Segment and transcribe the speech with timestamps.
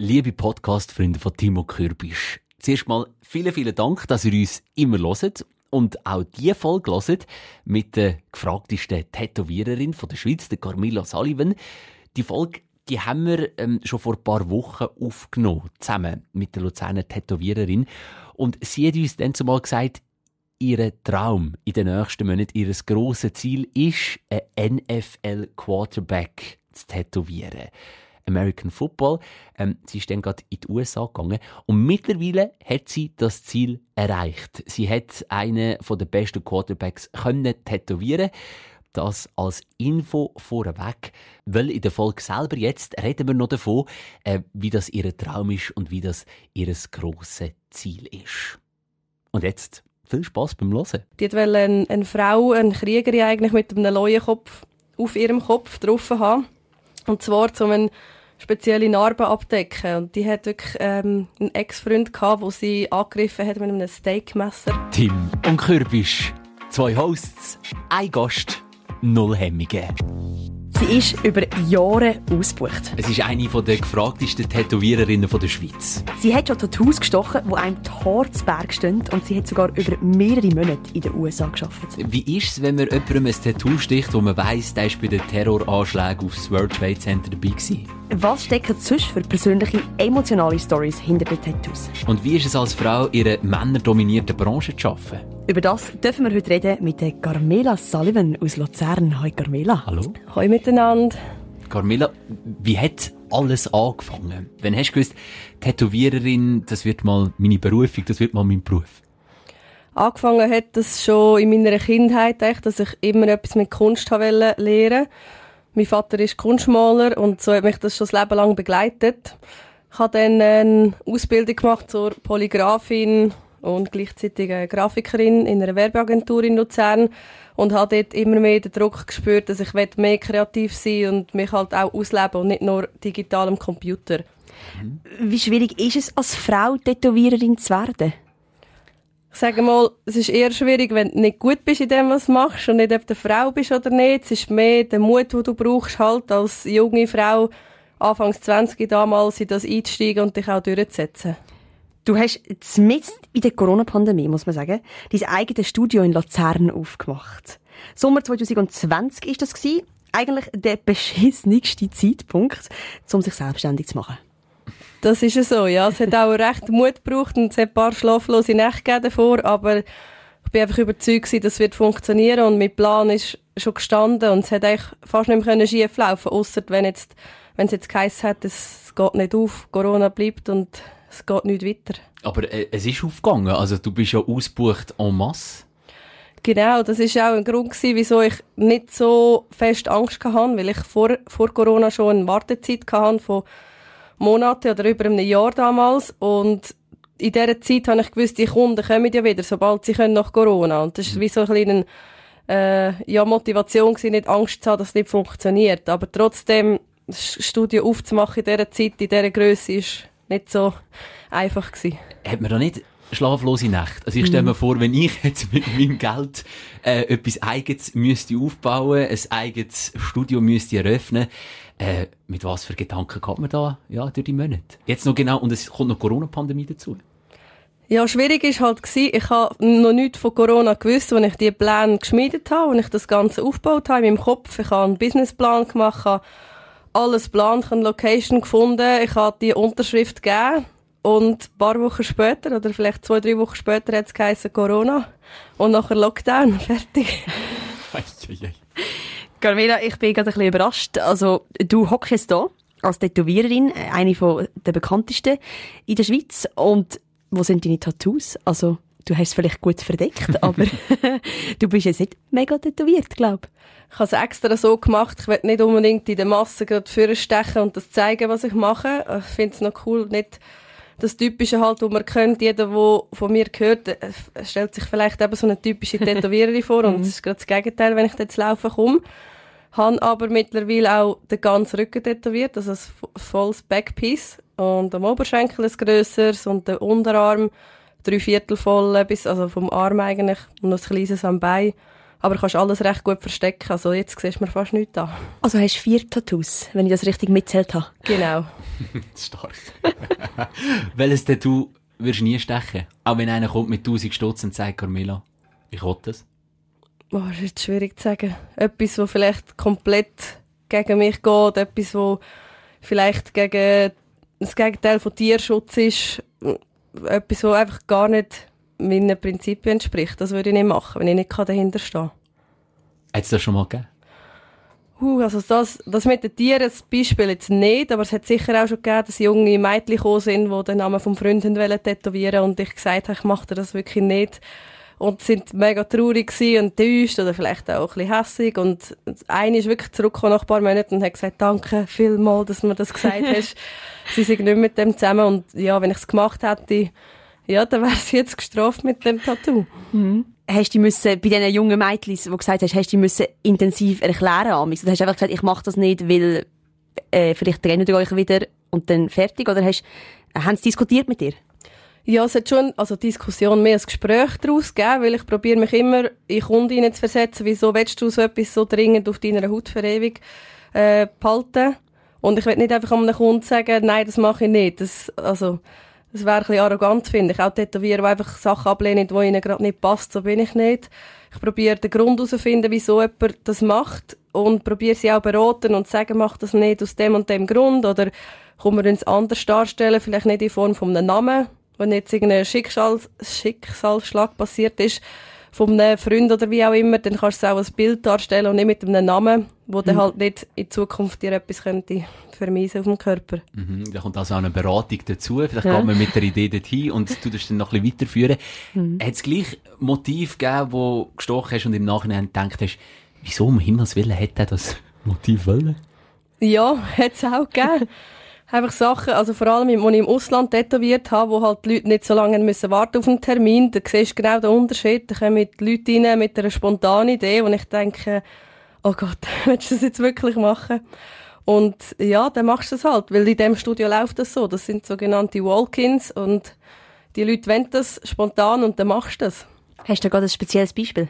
[0.00, 2.40] liebe Podcast-Freunde von Timo Kürbisch.
[2.58, 7.26] Zuerst mal vielen, vielen Dank, dass ihr uns immer hört und auch die Folge hört
[7.66, 11.54] mit der gefragtesten Tätowiererin von der Schweiz, der Carmilla Sullivan.
[12.16, 16.62] Die Folge die haben wir ähm, schon vor ein paar Wochen aufgenommen, zusammen mit der
[16.62, 17.84] Luzerner Tätowiererin.
[18.32, 20.00] Und sie hat uns dann zumal gesagt,
[20.58, 24.18] ihr Traum in den nächsten Monaten, ihr grosses Ziel ist,
[24.56, 27.68] ein NFL-Quarterback zu tätowieren.
[28.30, 29.18] American Football.
[29.58, 33.80] Ähm, sie ist dann gerade in die USA gegangen und mittlerweile hat sie das Ziel
[33.94, 34.62] erreicht.
[34.66, 38.30] Sie hat einen den besten Quarterbacks können tätowieren.
[38.92, 41.12] Das als Info vorweg,
[41.44, 43.84] weil in der Folge selber jetzt reden wir noch davon,
[44.24, 48.58] äh, wie das ihr Traum ist und wie das ihr grosses Ziel ist.
[49.30, 51.04] Und jetzt viel Spaß beim Hören.
[51.20, 54.66] Die wollte eine, eine Frau, eine Kriegerin eigentlich mit einem Leuenkopf
[54.96, 56.46] auf ihrem Kopf drauf haben.
[57.06, 57.90] Und zwar um eine
[58.40, 59.96] spezielle Narbe abdecken.
[59.96, 64.72] Und die hat wirklich ähm, einen Ex-Freund gehabt, der sie angegriffen hat mit einem Steakmesser.
[64.90, 66.32] Tim und Kürbisch.
[66.70, 68.62] Zwei Hosts, ein Gast,
[69.02, 70.59] null Hemmungen.
[70.80, 72.94] Sie ist über Jahre ausgebucht.
[72.96, 76.02] Es ist eine der gefragtesten Tätowiererinnen der Schweiz.
[76.18, 79.46] Sie hat schon Tattoos gestochen, die einem die Haare zu Berg stehen und sie hat
[79.46, 81.98] sogar über mehrere Monate in den USA geschafft.
[81.98, 85.08] Wie ist es, wenn man jemandem ein Tattoo sticht, wo man weiss, der war bei
[85.08, 87.86] den Terroranschlägen aufs World Trade Center dabei gewesen?
[88.14, 91.90] Was stecken sonst für persönliche, emotionale Stories hinter den Tattoos?
[92.06, 95.39] Und wie ist es als Frau, in einer männerdominierten Branche zu arbeiten?
[95.50, 99.20] Über das dürfen wir heute reden mit der Carmela Sullivan aus Luzern.
[99.20, 99.84] Hallo Carmela.
[99.84, 100.12] Hallo.
[100.32, 101.18] Hallo miteinander.
[101.68, 102.12] Carmela,
[102.62, 104.48] wie hat alles angefangen?
[104.60, 105.16] Wenn hast du gewusst,
[105.58, 109.02] Tätowiererin, das wird mal meine Berufung, das wird mal mein Beruf?
[109.94, 115.08] Angefangen hat das schon in meiner Kindheit, dass ich immer etwas mit Kunst lernen wollte.
[115.74, 119.36] Mein Vater ist Kunstmaler und so hat mich das schon das Leben lang begleitet.
[119.92, 126.44] Ich habe dann eine Ausbildung gemacht zur Polygrafin und gleichzeitig eine Grafikerin in einer Werbeagentur
[126.44, 127.08] in Luzern
[127.56, 131.52] und habe dort immer mehr den Druck gespürt, dass ich mehr kreativ sein und mich
[131.52, 134.20] halt auch ausleben und nicht nur digital am Computer.
[135.20, 138.12] Wie schwierig ist es, als Frau Tätowiererin zu werden?
[139.32, 142.26] Ich sage mal, es ist eher schwierig, wenn du nicht gut bist in dem, was
[142.26, 144.24] du machst und nicht, ob du eine Frau bist oder nicht.
[144.24, 147.48] Es ist mehr der Mut, den du brauchst, halt als junge Frau,
[148.00, 151.36] Anfangs 20 damals, in das einzusteigen und dich auch durchzusetzen.
[152.10, 152.40] Du hast
[152.76, 154.80] mitten in der Corona-Pandemie, muss man sagen,
[155.12, 157.60] dein eigenes Studio in Luzern aufgemacht.
[157.94, 159.86] Sommer 2020 ist das gewesen.
[160.10, 162.68] Eigentlich der beschissenste Zeitpunkt,
[163.12, 164.18] um sich selbstständig zu machen.
[165.02, 165.88] Das ist so, ja.
[165.88, 169.76] Es hat auch recht Mut gebraucht und es hat ein paar schlaflose Nächte davor, aber
[169.76, 174.40] ich bin einfach überzeugt dass es wird funktionieren und mein Plan ist schon gestanden und
[174.40, 177.14] es hat eigentlich fast nicht mehr schief laufen, außer wenn jetzt,
[177.54, 181.64] wenn es jetzt geheißen hat, es geht nicht auf, Corona bleibt und es geht nicht
[181.64, 182.00] weiter.
[182.22, 185.64] Aber äh, es ist aufgegangen, also du bist ja ausgebucht en masse.
[186.42, 190.70] Genau, das ist auch ein Grund gewesen, wieso ich nicht so fest Angst hatte, weil
[190.70, 193.42] ich vor, vor Corona schon eine Wartezeit hatte von
[194.16, 196.74] Monaten oder über einem Jahr damals und
[197.20, 200.32] in dieser Zeit habe ich gewusst, die Kunden kommen ja wieder, sobald sie können nach
[200.32, 200.82] Corona.
[200.82, 201.84] Und das ist wie so ein kleiner,
[202.48, 205.88] äh, ja, Motivation gewesen, nicht Angst zu haben, dass es nicht funktioniert.
[205.88, 210.72] Aber trotzdem, das Studio aufzumachen in dieser Zeit, in dieser Größe, ist nicht so
[211.30, 211.98] einfach gewesen.
[212.26, 212.82] Hat man da nicht
[213.12, 214.06] schlaflose Nächte?
[214.06, 216.44] Also ich stelle mir vor, wenn ich jetzt mit meinem Geld
[216.82, 221.26] äh, etwas Eigenes müsste aufbauen, ein eigenes Studio müsste eröffnen,
[221.78, 224.78] äh, mit was für Gedanken kommt man da ja, durch die Monate?
[224.86, 226.96] Jetzt noch genau, und es kommt noch Corona-Pandemie dazu.
[227.88, 231.50] Ja, schwierig ist halt gewesen, ich habe noch nichts von Corona gewusst, als ich die
[231.50, 234.60] Pläne geschmiedet habe, als ich das Ganze aufgebaut habe in meinem Kopf.
[234.60, 236.24] Ich habe einen Businessplan gemacht, habe
[236.92, 240.66] alles geplant, eine Location gefunden, ich habe die Unterschrift gegeben
[241.02, 245.08] und ein paar Wochen später, oder vielleicht zwei, drei Wochen später, hat es geheißen Corona
[245.56, 247.24] und nachher Lockdown, fertig.
[249.40, 250.98] Carmela, ich bin gerade ein bisschen überrascht.
[250.98, 252.50] Also, du hockst jetzt hier
[252.82, 255.38] als Tätowiererin, eine von der bekanntesten
[255.86, 256.46] in der Schweiz.
[256.56, 257.00] Und
[257.30, 258.38] wo sind deine Tattoos?
[258.44, 260.64] Also, du hast es vielleicht gut verdeckt, aber
[261.58, 263.60] du bist jetzt nicht mega tätowiert, glaube ich.
[263.92, 267.62] Ich habe es extra so gemacht, ich will nicht unbedingt in der Masse gerade vorstechen
[267.62, 269.04] und das zeigen, was ich mache.
[269.18, 270.38] Ich finde es noch cool, nicht
[271.00, 272.40] das Typische halt, wo man kennt.
[272.40, 273.96] Jeder, der von mir gehört, äh,
[274.44, 277.96] stellt sich vielleicht eben so eine typische Tätowiererin vor und das ist gerade das Gegenteil,
[277.96, 279.00] wenn ich jetzt laufen komme.
[279.72, 282.78] Habe aber mittlerweile auch den ganzen Rücken tätowiert, also ein
[283.16, 284.38] volles Backpiece.
[284.56, 287.50] Und am Oberschenkel ein grösseres und der Unterarm
[288.02, 291.72] drei Viertel voll, bis, also vom Arm eigentlich, und noch ein kleines am Bein.
[292.20, 293.72] Aber du kannst alles recht gut verstecken.
[293.72, 295.10] Also jetzt siehst du mir fast nichts an.
[295.40, 297.86] Also hast du vier Tattoos, wenn ich das richtig mitzählt habe?
[298.04, 298.44] Genau.
[299.16, 299.54] Stark.
[300.96, 302.86] Welches Tattoo wirst du nie stechen?
[303.04, 305.22] Auch wenn einer kommt mit 1000 Stutz und sagt, Carmilla,
[305.70, 306.26] ich will das.
[307.12, 308.36] Oh, das ist jetzt schwierig zu sagen.
[308.54, 310.38] Etwas, was vielleicht komplett
[310.68, 312.18] gegen mich geht, etwas, was
[312.82, 313.92] vielleicht gegen
[314.38, 316.22] das Gegenteil von Tierschutz ist,
[317.06, 318.46] etwas, was einfach gar nicht
[318.78, 320.20] meinen Prinzipien entspricht.
[320.20, 322.10] Das würde ich nicht machen, wenn ich nicht dahinter stehe.
[323.14, 323.86] Hat es das schon mal gegeben?
[325.00, 328.62] Uh, also das, das mit den Tieren, das Beispiel jetzt nicht, aber es hat sicher
[328.62, 332.44] auch schon gegeben, dass junge Mädchen gekommen sind, die den Namen vom Freund wollen tätowieren
[332.44, 334.40] und ich gesagt habe, ich mache das wirklich nicht.
[335.00, 338.58] Und sind mega traurig und enttäuscht oder vielleicht auch ein bisschen hässig.
[338.58, 338.96] Und
[339.28, 342.66] eine ist wirklich zurückgekommen nach ein paar Monaten und hat gesagt, danke vielmals, dass du
[342.66, 343.56] mir das gesagt hast.
[344.14, 346.90] sie sind nicht mit dem zusammen und ja, wenn ich es gemacht hätte,
[347.46, 349.64] ja, dann wäre sie jetzt gestraft mit dem Tattoo.
[349.92, 354.02] Mhm hast du müssen, bei diesen jungen Mädchen, die gesagt hast, hast du müssen intensiv
[354.02, 354.82] erklären amix?
[354.82, 356.46] Oder hast du einfach gesagt, ich mache das nicht, weil
[357.10, 359.48] äh, vielleicht trennt ihr euch wieder und dann fertig?
[359.48, 359.84] Oder hast,
[360.36, 361.32] haben sie diskutiert mit dir?
[362.04, 365.72] Ja, es hat schon, also Diskussion mehr ein Gespräch daraus gegeben, weil ich probiere mich
[365.72, 369.68] immer in Kunden zu versetzen, wieso willst du so etwas so dringend auf deiner Haut
[369.68, 370.20] für ewig
[370.72, 371.76] äh, behalten?
[372.22, 374.80] Und ich will nicht einfach einem Kunden sagen, nein, das mache ich nicht.
[374.80, 375.60] Das, also,
[376.12, 377.40] das wäre ein bisschen arrogant, finde ich.
[377.40, 380.90] Auch tätowieren, die einfach Sachen ablehnen, die ihnen gerade nicht passt, so bin ich nicht.
[381.32, 385.86] Ich probiere den Grund herauszufinden, wieso jemand das macht und probiere sie auch beraten und
[385.86, 388.10] sagen, mach das nicht aus dem und dem Grund oder
[388.60, 391.46] kann man uns anders darstellen, vielleicht nicht in Form von einem Namen,
[391.80, 395.00] wenn jetzt irgendein Schicksals Schicksalsschlag passiert ist,
[395.52, 398.46] von einem Freund oder wie auch immer, dann kannst du es auch als Bild darstellen
[398.46, 399.84] und nicht mit einem Namen, wo mhm.
[399.84, 403.40] dann halt nicht in Zukunft dir etwas könnte vermeisen auf dem Körper.
[403.52, 405.42] Mhm, da kommt also auch eine Beratung dazu.
[405.46, 405.76] Vielleicht ja.
[405.76, 408.36] geht man mit der Idee dorthin und du das dann noch ein bisschen weiterführen.
[408.74, 408.98] Mhm.
[409.02, 412.78] Hat es gleich Motiv gegeben, wo du gestochen hast und im Nachhinein gedacht hast,
[413.22, 415.76] wieso um Himmels Willen hätte er das Motiv wollen?
[416.38, 417.88] Ja, hat es auch gegeben.
[418.52, 421.88] Einfach Sachen, also vor allem, als ich im Ausland tätowiert habe, wo halt die Leute
[421.88, 425.08] nicht so lange müssen warten auf einen Termin, da siehst du genau den Unterschied.
[425.08, 428.24] Da kommen die Leute rein mit einer spontanen Idee, wo ich denke,
[428.82, 430.80] oh Gott, willst du das jetzt wirklich machen?
[431.44, 434.48] Und ja, dann machst du es halt, weil in dem Studio läuft das so.
[434.48, 436.56] Das sind sogenannte Walk-ins und
[437.16, 439.46] die Leute wollen das spontan und dann machst du das.
[439.84, 441.08] Hast du gerade ein spezielles Beispiel?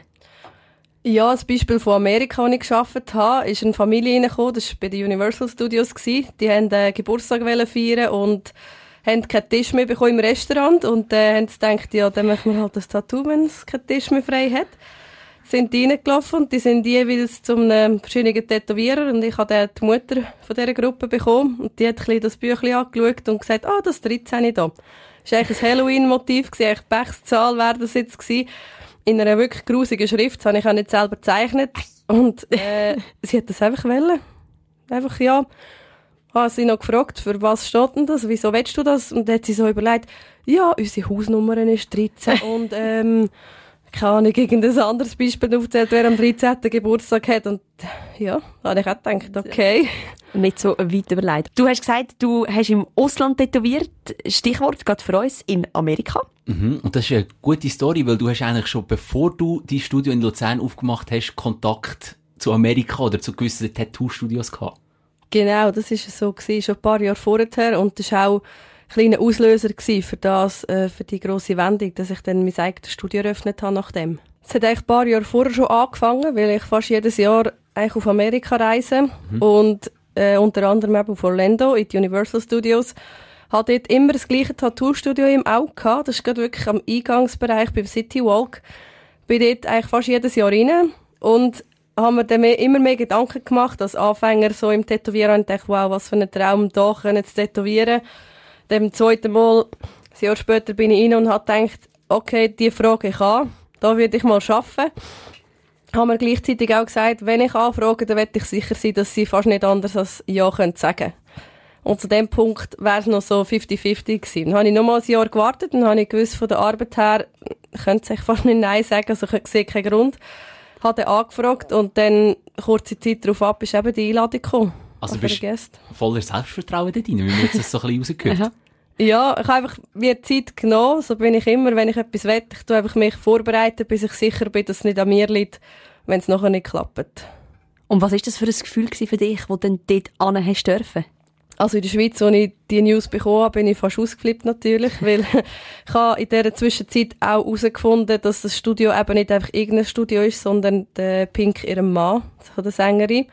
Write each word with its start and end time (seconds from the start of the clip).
Ja, 1.03 1.31
das 1.31 1.45
Beispiel 1.45 1.79
von 1.79 1.93
Amerika, 1.93 2.43
das 2.45 2.53
ich 2.53 2.59
geschafft 2.59 3.13
habe, 3.15 3.49
ist 3.49 3.63
eine 3.63 3.73
Familie 3.73 4.13
reingekommen, 4.13 4.53
das 4.53 4.69
war 4.69 4.77
bei 4.81 4.87
den 4.87 5.05
Universal 5.05 5.49
Studios. 5.49 5.95
Die 6.05 6.27
wollten 6.39 6.69
den 6.69 6.93
Geburtstag 6.93 7.41
feiern 7.41 8.11
und 8.11 8.53
haben 9.03 9.27
keinen 9.27 9.49
Tisch 9.49 9.73
mehr 9.73 9.87
bekommen 9.87 10.11
im 10.11 10.19
Restaurant 10.19 10.85
und 10.85 11.11
äh, 11.11 11.37
haben 11.37 11.47
sie 11.47 11.57
gedacht, 11.57 11.91
ja, 11.95 12.11
dann 12.11 12.27
machen 12.27 12.53
wir 12.53 12.61
halt 12.61 12.75
das 12.75 12.87
Tattoo, 12.87 13.25
wenn 13.25 13.45
es 13.45 13.65
keinen 13.65 13.87
Tisch 13.87 14.11
mehr 14.11 14.21
frei 14.21 14.51
hat. 14.51 14.67
Sind 15.43 15.73
die 15.73 15.87
reingelaufen 15.87 16.41
und 16.41 16.51
die 16.51 16.59
sind 16.59 16.85
jeweils 16.85 17.41
zum 17.41 17.61
einem 17.61 17.99
verschiedenen 17.99 18.47
Tätowierer 18.47 19.09
und 19.11 19.23
ich 19.23 19.35
habe 19.39 19.51
dann 19.51 19.69
die 19.75 19.83
Mutter 19.83 20.17
von 20.45 20.55
dieser 20.55 20.73
Gruppe 20.75 21.07
bekommen 21.07 21.61
und 21.61 21.79
die 21.79 21.87
hat 21.87 22.07
ein 22.07 22.19
das 22.19 22.37
Büchlein 22.37 22.75
angeschaut 22.75 23.27
und 23.27 23.41
gesagt, 23.41 23.65
ah, 23.65 23.81
das 23.83 24.01
13 24.01 24.53
da. 24.53 24.71
Das 25.23 25.31
war 25.31 25.39
eigentlich 25.39 25.63
ein 25.63 25.69
Halloween-Motiv, 25.71 26.51
eigentlich 26.59 26.87
Pechszahl 26.87 27.57
wäre 27.57 27.79
das 27.79 27.95
jetzt 27.95 28.19
gewesen 28.19 28.47
in 29.05 29.19
einer 29.19 29.37
wirklich 29.37 29.65
grusigen 29.65 30.07
Schrift, 30.07 30.39
das 30.39 30.45
habe 30.45 30.59
ich 30.59 30.67
auch 30.67 30.73
nicht 30.73 30.91
selber 30.91 31.15
gezeichnet. 31.15 31.71
Und 32.07 32.51
äh, 32.51 32.97
sie 33.21 33.37
hat 33.37 33.49
das 33.49 33.61
einfach 33.61 33.85
wollen. 33.85 34.19
Einfach, 34.89 35.19
ja, 35.19 35.45
habe 36.33 36.49
sie 36.49 36.65
noch 36.65 36.79
gefragt, 36.79 37.19
für 37.19 37.41
was 37.41 37.67
steht 37.67 37.95
denn 37.95 38.05
das, 38.05 38.27
wieso 38.27 38.53
willst 38.53 38.77
du 38.77 38.83
das? 38.83 39.11
Und 39.11 39.27
dann 39.27 39.35
hat 39.35 39.45
sie 39.45 39.53
so 39.53 39.67
überlegt, 39.67 40.09
ja, 40.45 40.71
unsere 40.77 41.09
Hausnummer 41.09 41.57
ist 41.57 41.95
13 41.95 42.41
und 42.41 42.71
ähm, 42.73 43.29
keine 43.91 44.11
Ahnung, 44.11 44.33
irgendein 44.33 44.77
anderes 44.79 45.15
Beispiel 45.15 45.55
aufzählt, 45.55 45.91
wer 45.91 46.07
am 46.07 46.17
13. 46.17 46.57
Geburtstag 46.61 47.27
hat. 47.27 47.47
Und 47.47 47.61
ja, 48.17 48.41
da 48.63 48.69
habe 48.69 48.79
ich 48.79 48.87
auch 48.87 49.03
gedacht, 49.03 49.37
okay. 49.37 49.87
Nicht 50.33 50.59
so 50.59 50.77
weit 50.77 51.11
überlegt. 51.11 51.49
Du 51.55 51.67
hast 51.67 51.81
gesagt, 51.81 52.15
du 52.19 52.45
hast 52.47 52.69
im 52.69 52.87
Ausland 52.95 53.37
tätowiert. 53.37 53.91
Stichwort 54.25 54.85
gerade 54.85 55.03
für 55.03 55.19
uns 55.19 55.41
in 55.45 55.67
Amerika. 55.73 56.21
Mhm. 56.45 56.79
Und 56.81 56.95
das 56.95 57.05
ist 57.05 57.11
eine 57.11 57.27
gute 57.41 57.69
Story, 57.69 58.05
weil 58.07 58.17
du 58.17 58.29
hast 58.29 58.41
eigentlich 58.41 58.67
schon, 58.67 58.87
bevor 58.87 59.35
du 59.35 59.61
die 59.61 59.79
Studio 59.79 60.13
in 60.13 60.21
Luzern 60.21 60.61
aufgemacht 60.61 61.11
hast, 61.11 61.35
Kontakt 61.35 62.17
zu 62.37 62.53
Amerika 62.53 63.03
oder 63.03 63.19
zu 63.19 63.33
gewissen 63.33 63.73
Tattoo-Studios 63.73 64.51
gehabt. 64.51 64.79
Genau, 65.29 65.71
das 65.71 65.91
ist 65.91 66.17
so 66.17 66.31
gewesen, 66.31 66.61
schon 66.61 66.75
ein 66.75 66.81
paar 66.81 67.01
Jahre 67.01 67.15
vorher. 67.15 67.79
Und 67.79 67.99
das 67.99 68.11
war 68.11 68.29
auch 68.29 68.41
kleiner 68.91 69.19
Auslöser 69.19 69.69
für 69.77 70.17
das, 70.17 70.63
äh, 70.65 70.89
für 70.89 71.03
die 71.03 71.19
grosse 71.19 71.57
Wendung, 71.57 71.95
dass 71.95 72.09
ich 72.09 72.21
dann 72.21 72.43
mein 72.43 72.57
eigenes 72.57 72.91
Studio 72.91 73.21
eröffnet 73.21 73.61
habe 73.61 73.73
nach 73.73 73.91
dem. 73.91 74.19
Es 74.43 74.53
hat 74.53 74.65
eigentlich 74.65 74.79
ein 74.79 74.85
paar 74.85 75.07
Jahre 75.07 75.23
vorher 75.23 75.53
schon 75.53 75.67
angefangen, 75.67 76.35
weil 76.35 76.49
ich 76.49 76.63
fast 76.63 76.89
jedes 76.89 77.17
Jahr 77.17 77.53
eigentlich 77.73 77.95
auf 77.95 78.07
Amerika 78.07 78.55
reise 78.57 79.03
mhm. 79.03 79.41
und 79.41 79.91
äh, 80.15 80.37
unter 80.37 80.67
anderem 80.67 80.95
eben 80.95 81.11
auf 81.11 81.23
Orlando 81.23 81.75
in 81.75 81.87
die 81.87 81.97
Universal 81.97 82.41
Studios. 82.41 82.93
Hatte 83.49 83.73
dort 83.73 83.91
immer 83.91 84.13
das 84.13 84.27
gleiche 84.27 84.55
Tattoo-Studio 84.55 85.27
im 85.27 85.45
Auge 85.45 85.73
gehabt. 85.75 86.07
Das 86.07 86.15
ist 86.15 86.23
gerade 86.23 86.41
wirklich 86.41 86.67
am 86.67 86.81
Eingangsbereich 86.87 87.71
beim 87.71 87.85
City 87.85 88.23
Walk. 88.23 88.61
Bin 89.27 89.41
dort 89.41 89.65
eigentlich 89.67 89.87
fast 89.87 90.07
jedes 90.07 90.35
Jahr 90.35 90.51
rein 90.51 90.91
und 91.19 91.63
haben 91.97 92.15
mir 92.15 92.23
dann 92.23 92.43
immer 92.43 92.79
mehr 92.79 92.95
Gedanken 92.95 93.43
gemacht 93.43 93.81
als 93.81 93.95
Anfänger 93.95 94.51
so 94.53 94.71
im 94.71 94.85
Tätowieren 94.85 95.41
und 95.41 95.49
dachte, 95.49 95.67
wow, 95.67 95.89
was 95.89 96.09
für 96.09 96.15
ein 96.15 96.31
Traum, 96.31 96.69
da 96.69 96.95
können 97.01 97.23
zu 97.23 97.35
tätowieren 97.35 98.01
dem 98.71 98.93
zweiten 98.93 99.31
Mal, 99.31 99.65
ein 99.65 100.25
Jahr 100.25 100.35
später, 100.35 100.73
bin 100.73 100.91
ich 100.91 101.03
rein 101.03 101.15
und 101.15 101.29
habe 101.29 101.45
gedacht, 101.45 101.89
okay, 102.09 102.47
die 102.47 102.71
Frage 102.71 103.09
ich 103.09 103.19
an, 103.19 103.51
da 103.79 103.97
würde 103.97 104.17
ich 104.17 104.23
mal 104.23 104.39
arbeiten. 104.47 104.91
Haben 105.93 106.07
wir 106.07 106.17
gleichzeitig 106.17 106.73
auch 106.73 106.85
gesagt, 106.85 107.25
wenn 107.25 107.41
ich 107.41 107.53
anfrage, 107.53 108.05
dann 108.05 108.17
werde 108.17 108.31
ich 108.35 108.45
sicher 108.45 108.75
sein, 108.75 108.93
dass 108.93 109.13
sie 109.13 109.25
fast 109.25 109.47
nicht 109.47 109.65
anders 109.65 109.97
als 109.97 110.23
Ja 110.25 110.49
können 110.49 110.75
sagen 110.75 111.13
Und 111.83 111.99
zu 111.99 112.07
dem 112.07 112.29
Punkt 112.29 112.77
wäre 112.79 112.99
es 112.99 113.07
noch 113.07 113.21
so 113.21 113.41
50-50 113.41 114.19
gewesen. 114.19 114.45
Dann 114.45 114.53
habe 114.55 114.67
ich 114.69 114.73
noch 114.73 114.83
mal 114.83 115.01
ein 115.01 115.11
Jahr 115.11 115.27
gewartet 115.27 115.73
und 115.73 115.83
habe 115.83 116.01
ich 116.01 116.09
gewusst, 116.09 116.35
von 116.35 116.47
der 116.47 116.59
Arbeit 116.59 116.95
her, 116.95 117.25
könnte 117.83 118.13
ich 118.13 118.21
fast 118.21 118.45
nicht 118.45 118.59
Nein 118.59 118.83
sagen, 118.83 119.09
also 119.09 119.27
ich 119.35 119.47
sehe 119.47 119.65
keinen 119.65 119.89
Grund. 119.89 120.17
Habe 120.81 121.01
dann 121.01 121.13
angefragt 121.13 121.73
und 121.73 121.97
dann, 121.97 122.37
kurze 122.63 122.97
Zeit 122.97 123.25
darauf 123.25 123.41
ab, 123.41 123.61
ist 123.63 123.73
eben 123.73 123.93
die 123.93 124.09
Einladung 124.09 124.41
gekommen. 124.41 124.73
Also 125.01 125.17
bist 125.17 125.41
du 125.41 125.55
voller 125.93 126.21
Selbstvertrauen 126.21 126.91
da 126.91 126.99
drin, 126.99 127.17
wie 127.17 127.23
man 127.23 127.41
jetzt 127.41 127.57
das 127.57 127.71
so 127.71 127.81
ein 127.81 127.99
bisschen 127.99 128.15
rausgehört. 128.29 128.51
Ja, 128.99 129.35
ich 129.39 129.47
habe 129.47 129.53
einfach 129.53 129.79
mir 129.95 130.21
Zeit 130.21 130.55
genommen, 130.55 131.01
so 131.01 131.15
bin 131.15 131.33
ich 131.33 131.47
immer, 131.47 131.75
wenn 131.75 131.89
ich 131.89 131.97
etwas 131.97 132.23
will, 132.23 132.43
ich 132.51 132.63
tue 132.63 132.77
einfach 132.77 132.93
mich 132.95 133.15
vorbereiten, 133.15 133.87
bis 133.87 134.03
ich 134.03 134.11
sicher 134.11 134.49
bin, 134.49 134.65
dass 134.65 134.77
es 134.77 134.83
nicht 134.83 134.99
an 134.99 135.09
mir 135.09 135.27
liegt, 135.27 135.59
wenn 136.05 136.19
es 136.19 136.27
nachher 136.27 136.51
nicht 136.51 136.67
klappt. 136.67 137.25
Und 137.87 138.01
was 138.01 138.13
ist 138.13 138.27
das 138.27 138.37
für 138.37 138.45
ein 138.45 138.51
Gefühl 138.51 138.87
für 138.89 139.17
dich, 139.17 139.49
wo 139.49 139.55
du 139.55 139.67
dann 139.67 139.79
dort 139.87 140.11
an 140.19 140.45
hast 140.45 140.63
dürfen? 140.63 141.03
Also 141.57 141.77
in 141.77 141.83
der 141.83 141.89
Schweiz, 141.89 142.21
als 142.21 142.35
ich 142.35 142.53
die 142.69 142.81
News 142.81 143.07
bekommen 143.07 143.43
habe, 143.43 143.59
bin 143.59 143.67
ich 143.67 143.77
fast 143.77 143.99
ausgeflippt 143.99 144.45
natürlich, 144.45 144.93
weil 145.01 145.21
ich 145.21 145.93
habe 145.93 146.21
in 146.21 146.29
dieser 146.29 146.53
Zwischenzeit 146.53 147.15
auch 147.19 147.45
herausgefunden, 147.45 148.19
dass 148.21 148.41
das 148.41 148.57
Studio 148.57 148.91
eben 148.97 149.13
nicht 149.13 149.31
einfach 149.31 149.49
irgendein 149.51 149.85
Studio 149.85 150.21
ist, 150.21 150.41
sondern 150.41 150.87
der 150.95 151.25
Pink 151.25 151.63
ihrem 151.63 151.91
Mann, 151.91 152.23
der 152.57 152.71
Sängerin. 152.71 153.27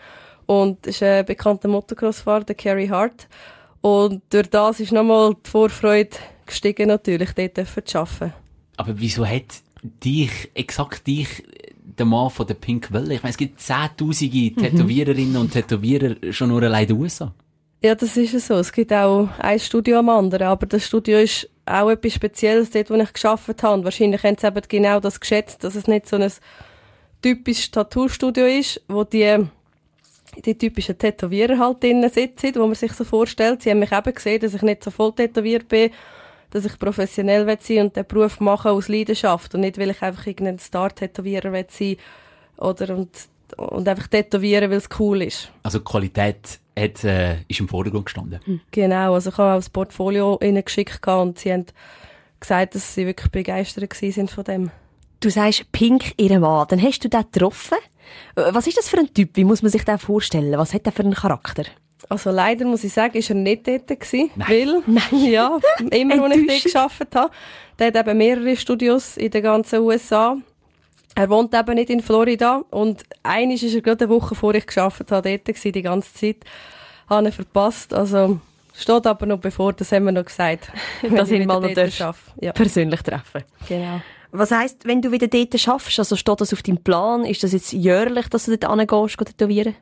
Und 0.49 0.87
ist 0.87 1.03
ein 1.03 1.27
bekannter 1.27 1.69
Motocross-Fahrer, 1.69 2.45
der 2.45 2.55
Kerry 2.55 2.89
Hart. 2.89 3.29
Und 3.83 4.23
durch 4.31 4.49
das 4.49 4.81
ist 4.81 4.93
nochmal 4.93 5.35
die 5.35 5.51
Vorfreude 5.51 6.17
gestiegen 6.47 6.89
natürlich, 6.89 7.33
dort 7.35 7.87
zu 7.87 7.99
arbeiten. 7.99 8.33
Aber 8.79 8.99
wieso 8.99 9.27
hat 9.27 9.61
dich, 9.83 10.51
exakt 10.55 11.07
dich, 11.07 11.45
der 11.85 12.07
Mann 12.07 12.31
von 12.31 12.47
der 12.47 12.55
Pink 12.55 12.91
Welle, 12.93 13.15
ich 13.15 13.23
meine, 13.23 13.33
es 13.33 13.37
gibt 13.37 13.61
zehntausende 13.61 14.55
Tätowiererinnen 14.55 15.37
und 15.37 15.53
Tätowierer 15.53 16.17
schon 16.33 16.49
nur 16.49 16.63
allein 16.63 16.85
in 16.85 16.89
den 16.89 17.01
USA. 17.03 17.35
Ja, 17.83 17.95
das 17.95 18.17
ist 18.17 18.35
es 18.35 18.47
so. 18.47 18.55
Es 18.55 18.73
gibt 18.73 18.93
auch 18.93 19.29
ein 19.39 19.61
Studio 19.61 19.99
am 19.99 20.09
anderen, 20.09 20.49
aber 20.49 20.67
das 20.67 20.87
Studio 20.87 21.19
ist 21.19 21.49
auch 21.67 21.91
etwas 21.91 22.15
Spezielles 22.15 22.71
dort, 22.71 22.91
wo 22.91 22.95
ich 22.95 23.13
geschafft 23.13 23.63
habe. 23.63 23.85
Wahrscheinlich 23.85 24.23
haben 24.25 24.37
sie 24.39 24.47
eben 24.47 24.63
genau 24.67 24.99
das 24.99 25.21
geschätzt, 25.21 25.63
dass 25.63 25.75
es 25.75 25.87
nicht 25.87 26.09
so 26.09 26.17
ein 26.17 26.33
typisches 27.23 27.71
Tattoo-Studio 27.71 28.47
ist, 28.47 28.81
wo 28.89 29.05
die, 29.05 29.47
die 30.45 30.57
typischen 30.57 30.99
Tätowierer 30.99 31.59
halt 31.59 31.83
drinnen 31.83 32.11
sitzen, 32.11 32.55
wo 32.55 32.67
man 32.67 32.75
sich 32.75 32.93
so 32.93 33.05
vorstellt. 33.05 33.63
Sie 33.63 33.71
haben 33.71 33.79
mich 33.79 33.93
eben 33.93 34.15
gesehen, 34.15 34.41
dass 34.41 34.55
ich 34.55 34.63
nicht 34.63 34.85
so 34.85 34.91
voll 34.91 35.13
tätowiert 35.13 35.69
bin, 35.69 35.91
dass 36.51 36.65
ich 36.65 36.79
professionell 36.79 37.47
sein 37.47 37.59
will 37.69 37.81
und 37.83 37.97
den 37.97 38.07
Beruf 38.07 38.41
machen 38.41 38.71
aus 38.71 38.89
Leidenschaft 38.89 39.55
und 39.55 39.61
nicht, 39.61 39.79
weil 39.79 39.91
ich 39.91 40.03
einfach 40.03 40.27
irgendein 40.27 40.59
Star-Tätowierer 40.59 41.65
sein 41.69 41.97
oder 42.57 42.97
und, 42.97 43.11
und 43.57 43.89
einfach 43.89 44.09
tätowieren, 44.09 44.71
weil 44.71 44.79
es 44.79 44.89
cool 44.99 45.23
ist. 45.23 45.51
Also 45.63 45.81
Qualität 45.81 46.59
hat, 46.79 47.05
äh, 47.05 47.43
ist 47.49 47.61
im 47.61 47.69
Vordergrund 47.69 48.07
gestanden. 48.07 48.41
Hm. 48.45 48.61
Genau, 48.71 49.15
also 49.15 49.31
ich 49.31 49.39
habe 49.39 49.53
auch 49.53 49.57
das 49.57 49.71
Portfolio 49.71 50.39
ihnen 50.43 50.65
geschickt 50.65 51.07
und 51.07 51.39
sie 51.39 51.53
haben 51.53 51.67
gesagt, 52.41 52.75
dass 52.75 52.95
sie 52.95 53.07
wirklich 53.07 53.31
begeistert 53.31 53.93
sind 53.95 54.31
von 54.31 54.45
dem. 54.45 54.71
Du 55.21 55.31
sagst 55.31 55.71
Pink, 55.73 56.13
ihr 56.17 56.39
Mann. 56.39 56.67
Dann 56.69 56.81
hast 56.81 57.01
du 57.01 57.09
den 57.09 57.25
getroffen. 57.33 57.79
Was 58.35 58.67
ist 58.67 58.79
das 58.79 58.89
für 58.89 58.99
ein 58.99 59.13
Typ? 59.13 59.31
Wie 59.35 59.45
muss 59.45 59.63
man 59.63 59.71
sich 59.71 59.85
den 59.85 59.99
vorstellen? 59.99 60.59
Was 60.59 60.75
hat 60.75 60.87
er 60.87 60.93
für 60.93 61.03
einen 61.03 61.15
Charakter? 61.15 61.65
Also 62.09 62.31
leider 62.31 62.65
muss 62.65 62.85
ich 62.85 62.93
sagen, 62.93 63.17
ist 63.17 63.29
er 63.29 63.37
nicht 63.37 63.67
dort 63.67 63.89
gewesen, 63.89 64.31
Nein. 64.37 64.49
weil, 64.49 64.83
Nein. 64.87 65.31
ja, 65.31 65.59
immer, 65.91 66.23
als 66.25 66.37
ich 66.37 66.47
dort 66.47 66.73
gearbeitet 66.73 67.15
habe, 67.15 67.31
der 67.79 67.87
hat 67.89 67.97
eben 67.97 68.19
mehrere 68.19 68.57
Studios 68.57 69.17
in 69.17 69.31
den 69.31 69.43
ganzen 69.43 69.81
USA. 69.81 70.37
Er 71.15 71.29
wohnt 71.31 71.55
eben 71.55 71.75
nicht 71.75 71.91
in 71.91 72.01
Florida 72.01 72.63
und 72.71 73.03
eines 73.23 73.63
ist 73.63 73.75
er 73.75 73.81
gerade 73.81 74.05
eine 74.05 74.15
Woche 74.15 74.35
vor 74.35 74.55
ich 74.55 74.67
gearbeitet 74.67 75.11
habe, 75.11 75.29
dort 75.31 75.45
gewesen, 75.45 75.73
die 75.73 75.83
ganze 75.83 76.15
Zeit. 76.15 76.37
Habe 77.09 77.27
ihn 77.27 77.33
verpasst, 77.33 77.93
also 77.93 78.39
steht 78.77 79.07
aber 79.07 79.27
noch 79.27 79.39
bevor, 79.39 79.73
das 79.73 79.91
haben 79.91 80.05
wir 80.05 80.13
noch 80.13 80.25
gesagt. 80.25 80.71
Dass 81.03 81.31
wenn 81.31 81.37
ihn 81.37 81.43
ich 81.43 81.47
mal 81.49 81.61
noch. 81.61 82.15
Ja, 82.41 82.53
persönlich 82.53 83.03
treffen. 83.03 83.43
genau. 83.67 84.01
Was 84.31 84.51
heisst, 84.51 84.85
wenn 84.85 85.01
du 85.01 85.11
wieder 85.11 85.27
dort 85.27 85.59
schaffst, 85.59 85.99
also 85.99 86.15
steht 86.17 86.41
das 86.41 86.53
auf 86.53 86.63
deinem 86.63 86.79
Plan? 86.79 87.25
Ist 87.25 87.43
das 87.43 87.53
jetzt 87.53 87.73
jährlich, 87.73 88.29
dass 88.29 88.45
du 88.45 88.59
dort 88.59 88.79
hingehst, 88.79 89.19
geh 89.19 89.25
tätowieren? 89.25 89.75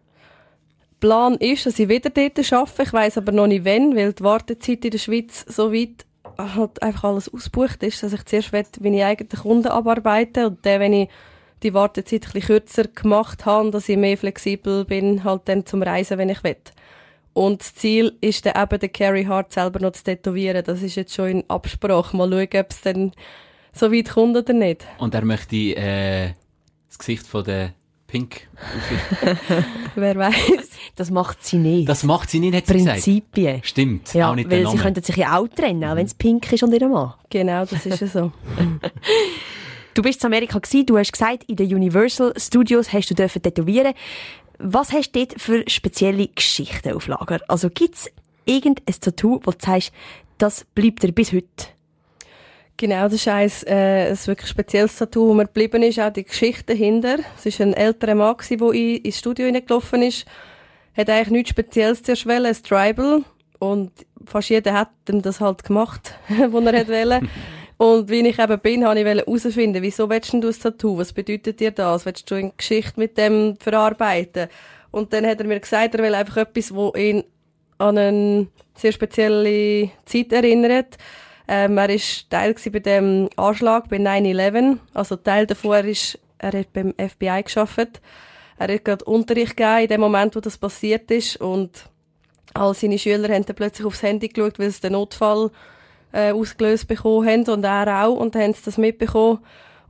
Plan 1.01 1.35
ist, 1.35 1.67
dass 1.67 1.79
ich 1.79 1.89
wieder 1.89 2.11
dort 2.11 2.53
arbeite. 2.53 2.83
Ich 2.83 2.93
weiss 2.93 3.19
aber 3.19 3.33
noch 3.33 3.47
nicht 3.47 3.65
wann, 3.65 3.97
weil 3.97 4.13
die 4.13 4.23
Wartezeit 4.23 4.85
in 4.85 4.91
der 4.93 4.99
Schweiz 4.99 5.45
so 5.49 5.73
weit 5.73 6.07
halt 6.39 6.83
einfach 6.83 7.05
alles 7.05 7.33
ausgebucht 7.33 7.83
ist, 7.83 8.03
dass 8.03 8.13
ich 8.13 8.25
zuerst 8.25 8.53
will, 8.53 8.65
meine 8.81 9.05
eigenen 9.07 9.31
Kunden 9.31 9.69
abarbeiten 9.69 10.47
und 10.47 10.67
dann, 10.67 10.81
wenn 10.81 10.93
ich 10.93 11.09
die 11.63 11.75
Wartezeit 11.75 12.27
ein 12.27 12.33
bisschen 12.33 12.47
kürzer 12.47 12.85
gemacht 12.85 13.47
habe, 13.47 13.71
dass 13.71 13.89
ich 13.89 13.97
mehr 13.97 14.19
flexibel 14.19 14.85
bin, 14.85 15.25
halt 15.25 15.43
dann 15.47 15.67
zum 15.67 15.83
Reisen, 15.83 16.19
wenn 16.19 16.29
ich 16.29 16.45
will. 16.45 16.57
Und 17.33 17.61
das 17.61 17.75
Ziel 17.75 18.17
ist 18.21 18.47
dann 18.47 18.63
eben, 18.63 18.79
den 18.79 18.93
Carrie 18.93 19.27
Hart 19.27 19.53
selber 19.53 19.81
noch 19.81 19.93
zu 19.93 20.05
tätowieren. 20.05 20.65
Das 20.65 20.83
ist 20.83 20.95
jetzt 20.95 21.15
schon 21.15 21.29
in 21.29 21.45
Absprache. 21.49 22.17
Mal 22.17 22.31
schauen, 22.31 22.61
ob 22.61 22.71
es 22.71 22.81
dann 22.81 23.13
so 23.79 23.93
weit 23.93 24.11
kommt 24.11 24.37
oder 24.37 24.53
nicht. 24.53 24.87
Und 24.99 25.15
er 25.15 25.25
möchte 25.25 25.57
äh, 25.57 26.33
das 26.89 26.99
Gesicht 26.99 27.27
von 27.27 27.45
der 27.45 27.75
Pink. 28.07 28.49
Wer 29.95 30.17
weiß. 30.17 30.35
Das 30.95 31.11
macht 31.11 31.45
sie 31.45 31.59
nicht. 31.59 31.89
Das 31.89 32.05
macht 32.05 32.31
sie 32.31 32.41
nicht, 32.41 32.55
hat 32.55 32.67
sie 32.67 32.75
gesagt. 32.75 32.95
Prinzipien. 32.95 33.61
Stimmt, 33.63 34.15
Ja, 34.15 34.31
auch 34.31 34.35
nicht 34.35 34.51
weil 34.51 34.67
sie 34.67 34.77
könnten 34.79 35.03
sich 35.03 35.17
ja 35.17 35.37
auch 35.37 35.49
trennen, 35.49 35.85
auch 35.85 35.97
wenn 35.97 36.07
es 36.07 36.15
pink 36.15 36.51
ist 36.53 36.63
und 36.63 36.73
ihr 36.73 36.89
Mann. 36.89 37.15
Genau, 37.29 37.65
das 37.65 37.85
ist 37.85 38.01
ja 38.01 38.07
so. 38.07 38.33
Du 39.95 40.03
bist 40.03 40.23
in 40.23 40.27
Amerika 40.27 40.59
gewesen, 40.59 40.85
du 40.85 40.99
hast 40.99 41.11
gesagt, 41.11 41.45
in 41.45 41.57
den 41.57 41.75
Universal 41.75 42.35
Studios 42.37 42.93
hast 42.93 43.09
du 43.09 43.15
dürfen 43.15 43.41
tätowieren. 43.41 43.95
Was 44.59 44.93
hast 44.93 45.13
du 45.13 45.21
dort 45.25 45.41
für 45.41 45.65
spezielle 45.69 46.29
Geschichten 46.29 46.93
auf 46.93 47.07
Lager? 47.07 47.41
Also 47.49 47.71
gibt's 47.71 48.11
irgendein 48.45 48.95
Tattoo, 49.01 49.41
wo 49.45 49.53
du 49.53 49.57
sagst, 49.59 49.93
das 50.37 50.67
bleibt 50.75 51.03
dir 51.03 51.13
bis 51.13 51.33
heute? 51.33 51.47
Genau, 52.79 53.05
das 53.05 53.15
ist 53.15 53.29
eins, 53.29 53.63
äh, 53.63 54.11
ein 54.11 54.27
wirklich 54.27 54.51
spezielles 54.51 54.97
Tattoo, 54.97 55.29
wo 55.29 55.35
mir 55.35 55.47
geblieben 55.47 55.83
ist, 55.83 55.99
auch 55.99 56.13
die 56.13 56.25
Geschichte 56.25 56.75
dahinter. 56.75 57.19
Es 57.43 57.59
war 57.59 57.67
ein 57.67 57.73
älterer 57.73 58.15
Mann, 58.15 58.37
der 58.51 58.73
in, 58.73 58.97
ins 58.97 59.19
Studio 59.19 59.47
hineingelaufen 59.47 60.03
ist. 60.03 60.27
Hat 60.95 61.09
eigentlich 61.09 61.31
nichts 61.31 61.51
Spezielles 61.51 62.03
zuerst 62.03 62.27
wollen, 62.27 62.45
ein 62.45 62.63
Tribal. 62.63 63.25
Und 63.59 63.93
fast 64.27 64.51
jeder 64.51 64.75
hat 64.75 64.91
ihm 65.09 65.23
das 65.23 65.41
halt 65.41 65.65
gemacht, 65.65 66.15
was 66.29 66.65
er 66.65 66.79
hat 66.79 66.89
wollen. 66.89 67.31
Und 67.79 68.09
wie 68.11 68.27
ich 68.27 68.39
eben 68.39 68.61
bin, 68.61 68.87
habe 68.87 69.01
ich 69.01 69.07
herausfinden, 69.07 69.83
wieso 69.83 70.09
willst 70.09 70.33
du 70.33 70.47
ein 70.47 70.55
Tattoo? 70.59 70.97
Was 70.97 71.13
bedeutet 71.13 71.61
dir 71.61 71.71
das? 71.71 72.07
Willst 72.07 72.31
du 72.31 72.35
eine 72.35 72.53
Geschichte 72.57 72.99
mit 72.99 73.19
dem 73.19 73.57
verarbeiten? 73.59 74.49
Und 74.91 75.13
dann 75.13 75.27
hat 75.27 75.41
er 75.41 75.47
mir 75.47 75.61
gesagt, 75.61 75.95
er 75.95 76.03
will 76.03 76.15
einfach 76.15 76.39
etwas, 76.39 76.75
wo 76.75 76.93
ihn 76.95 77.25
an 77.77 77.99
eine 77.99 78.47
sehr 78.75 78.93
spezielle 78.93 79.91
Zeit 80.07 80.33
erinnert. 80.33 80.97
Ähm, 81.49 81.79
er 81.79 81.89
war 81.89 81.99
Teil 82.31 82.55
bei 82.55 82.79
dem 82.81 83.29
Anschlag 83.37 83.89
bei 83.89 83.97
9-11. 83.97 84.79
Also 84.95 85.17
Teil 85.17 85.47
davon, 85.47 85.73
er, 85.73 85.85
ist, 85.85 86.19
er 86.39 86.59
hat 86.59 86.73
beim 86.73 86.93
FBI 86.99 87.43
geschafft. 87.45 88.01
Er 88.59 88.75
hat 88.75 88.85
gerade 88.85 89.05
Unterricht 89.05 89.57
gegeben 89.57 89.83
in 89.83 89.89
dem 89.89 90.01
Moment, 90.01 90.35
wo 90.35 90.41
das 90.41 90.59
passiert 90.59 91.11
ist. 91.11 91.37
Und 91.37 91.89
all 92.55 92.75
seine 92.75 92.99
Schüler 92.99 93.33
haben 93.33 93.47
dann 93.47 93.57
plötzlich 93.57 93.87
aufs 93.87 94.03
Handy 94.03 94.29
geschaut, 94.29 94.59
weil 94.59 94.71
sie 94.71 94.81
den 94.81 94.93
Notfall 94.93 95.51
äh, 96.13 96.33
ausgelöst 96.33 96.89
bekommen 96.89 97.29
haben. 97.29 97.49
Und 97.49 97.65
er 97.65 98.05
auch. 98.05 98.17
Und 98.17 98.35
dann 98.35 98.43
haben 98.43 98.55
sie 98.55 98.65
das 98.65 98.79
mitbekommen 98.79 99.39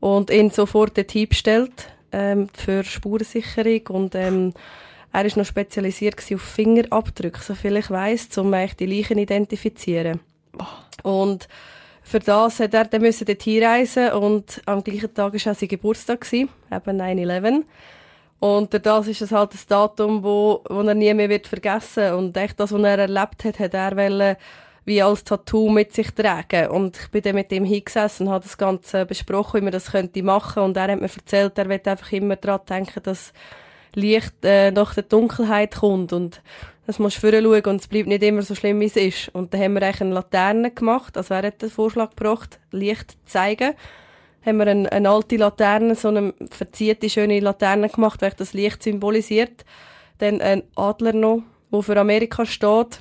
und 0.00 0.30
ihn 0.30 0.50
sofort 0.50 0.98
dort 0.98 1.12
hingestellt 1.12 1.88
ähm, 2.12 2.48
für 2.52 2.84
Spurensicherung. 2.84 3.86
Und 3.88 4.14
ähm, 4.14 4.52
er 5.12 5.24
ist 5.24 5.38
noch 5.38 5.46
spezialisiert 5.46 6.16
auf 6.34 6.42
Fingerabdrücke, 6.42 7.40
soviel 7.40 7.78
ich 7.78 7.90
weiss, 7.90 8.36
um 8.36 8.52
eigentlich 8.52 8.76
die 8.76 8.86
Leichen 8.86 9.16
identifizieren. 9.16 10.20
Und 11.02 11.48
für 12.02 12.20
das 12.20 12.60
hat 12.60 12.74
er 12.74 12.84
dann 12.84 13.02
müssen 13.02 13.26
dort 13.26 13.42
hinreisen 13.42 14.12
und 14.12 14.62
am 14.66 14.84
gleichen 14.84 15.12
Tag 15.12 15.32
war 15.32 15.52
auch 15.52 15.56
sein 15.56 15.68
Geburtstag, 15.68 16.32
eben 16.32 16.50
9-11. 16.70 17.64
Und 18.38 18.72
durch 18.72 18.82
das 18.82 19.08
ist 19.08 19.22
es 19.22 19.32
halt 19.32 19.54
das 19.54 19.66
Datum, 19.66 20.22
wo, 20.22 20.62
wo 20.68 20.80
er 20.82 20.94
nie 20.94 21.12
mehr 21.14 21.28
wird 21.28 21.46
vergessen 21.46 22.12
Und 22.14 22.36
echt 22.36 22.60
das, 22.60 22.72
was 22.72 22.82
er 22.82 22.98
erlebt 22.98 23.44
hat, 23.44 23.58
hat 23.58 23.74
er 23.74 23.96
wollen, 23.96 24.36
wie 24.84 25.02
als 25.02 25.24
Tattoo 25.24 25.68
mit 25.68 25.92
sich 25.92 26.12
tragen. 26.12 26.68
Und 26.68 26.96
ich 26.96 27.10
bin 27.10 27.22
dann 27.22 27.34
mit 27.34 27.50
ihm 27.50 27.64
hingesessen 27.64 28.26
und 28.26 28.32
habe 28.32 28.44
das 28.44 28.56
Ganze 28.56 29.04
besprochen, 29.04 29.60
wie 29.60 29.64
man 29.64 29.72
das 29.72 29.90
könnte 29.90 30.22
machen. 30.22 30.62
Und 30.62 30.76
er 30.76 30.92
hat 30.92 31.00
mir 31.00 31.08
erzählt, 31.08 31.58
er 31.58 31.68
wird 31.68 31.88
einfach 31.88 32.12
immer 32.12 32.36
daran 32.36 32.60
denken, 32.68 33.02
dass 33.02 33.32
Licht 33.94 34.34
äh, 34.44 34.70
nach 34.70 34.94
der 34.94 35.04
Dunkelheit 35.04 35.76
kommt. 35.76 36.12
Und 36.12 36.42
das 36.86 36.98
musst 36.98 37.16
du 37.16 37.20
vorher 37.20 37.42
schauen 37.42 37.64
und 37.64 37.80
es 37.80 37.88
bleibt 37.88 38.08
nicht 38.08 38.22
immer 38.22 38.42
so 38.42 38.54
schlimm, 38.54 38.80
wie 38.80 38.86
es 38.86 38.96
ist. 38.96 39.28
Und 39.34 39.52
dann 39.52 39.60
haben 39.60 39.74
wir 39.74 39.82
eigentlich 39.82 40.00
eine 40.02 40.14
Laterne 40.14 40.70
gemacht. 40.70 41.16
Also 41.16 41.34
er 41.34 41.42
hat 41.46 41.62
den 41.62 41.70
Vorschlag 41.70 42.10
gebracht, 42.10 42.58
Licht 42.70 43.12
zu 43.12 43.16
zeigen. 43.26 43.74
Haben 44.44 44.58
wir 44.58 44.66
eine, 44.68 44.92
eine 44.92 45.10
alte 45.10 45.36
Laterne, 45.36 45.94
so 45.96 46.08
eine 46.08 46.32
verzierte, 46.50 47.10
schöne 47.10 47.40
Laterne 47.40 47.88
gemacht, 47.88 48.20
welche 48.22 48.36
das 48.36 48.52
Licht 48.52 48.82
symbolisiert. 48.82 49.64
Dann 50.18 50.40
ein 50.40 50.62
Adler 50.76 51.12
noch, 51.12 51.42
der 51.72 51.82
für 51.82 51.98
Amerika 51.98 52.46
steht. 52.46 53.00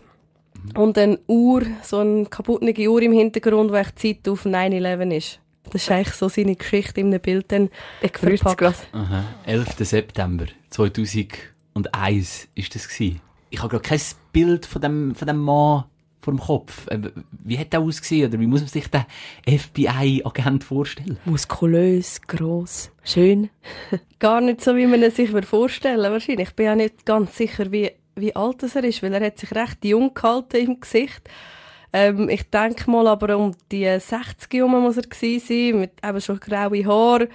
Und 0.75 0.97
eine 0.97 1.19
Uhr, 1.27 1.61
so 1.83 1.99
eine 1.99 2.25
kaputte 2.25 2.89
Uhr 2.89 3.01
im 3.03 3.11
Hintergrund, 3.11 3.71
wo 3.71 3.75
echt 3.75 3.99
Zeit 3.99 4.27
auf 4.27 4.45
9-11 4.45 5.15
ist. 5.15 5.39
Das 5.71 5.83
ist 5.83 5.91
eigentlich 5.91 6.15
so 6.15 6.27
seine 6.27 6.55
Geschichte 6.55 7.01
in 7.01 7.07
einem 7.07 7.21
Bild 7.21 7.51
dann 7.51 7.69
Ich 8.01 8.17
freue 8.17 8.37
verpackt. 8.37 8.57
gerade. 8.59 8.75
Aha. 8.93 9.23
11. 9.45 9.67
September 9.79 10.45
2001 10.75 12.49
ist 12.53 12.75
das 12.75 12.89
gewesen. 12.89 13.21
Ich 13.49 13.59
habe 13.59 13.69
gerade 13.69 13.87
kein 13.87 14.01
Bild 14.33 14.65
von 14.65 14.81
dem, 14.81 15.15
von 15.15 15.25
dem 15.25 15.37
Mann 15.37 15.85
vor 16.19 16.33
dem 16.33 16.39
Kopf. 16.39 16.87
Äh, 16.87 17.11
Wie 17.31 17.57
hat 17.57 17.71
der 17.71 17.79
ausgesehen? 17.79 18.27
Oder 18.29 18.39
wie 18.41 18.47
muss 18.47 18.59
man 18.59 18.67
sich 18.67 18.87
den 18.89 19.05
FBI-Agent 19.47 20.65
vorstellen? 20.65 21.17
Muskulös, 21.23 22.21
gross, 22.23 22.91
schön. 23.03 23.49
Gar 24.19 24.41
nicht 24.41 24.61
so, 24.61 24.75
wie 24.75 24.85
man 24.85 25.01
es 25.01 25.15
sich 25.15 25.29
vorstellen 25.45 26.11
wahrscheinlich. 26.11 26.49
Ich 26.49 26.55
bin 26.55 26.65
ja 26.65 26.75
nicht 26.75 27.05
ganz 27.05 27.37
sicher, 27.37 27.71
wie, 27.71 27.91
wie 28.15 28.35
alt 28.35 28.61
er 28.63 28.83
ist, 28.83 29.01
weil 29.01 29.13
er 29.13 29.25
hat 29.25 29.39
sich 29.39 29.55
recht 29.55 29.85
jung 29.85 30.13
gehalten 30.13 30.57
im 30.57 30.79
Gesicht. 30.81 31.21
Ähm, 31.93 32.27
ich 32.27 32.49
denke 32.49 32.91
mal, 32.91 33.07
aber 33.07 33.37
um 33.37 33.55
die 33.71 33.85
60 33.85 34.51
herum 34.51 34.71
muss 34.71 34.97
er 34.97 35.03
gewesen 35.03 35.47
sein, 35.47 35.79
mit 35.79 35.91
eben 36.05 36.19
schon 36.19 36.39
graue 36.39 36.85
Haar, 36.85 37.27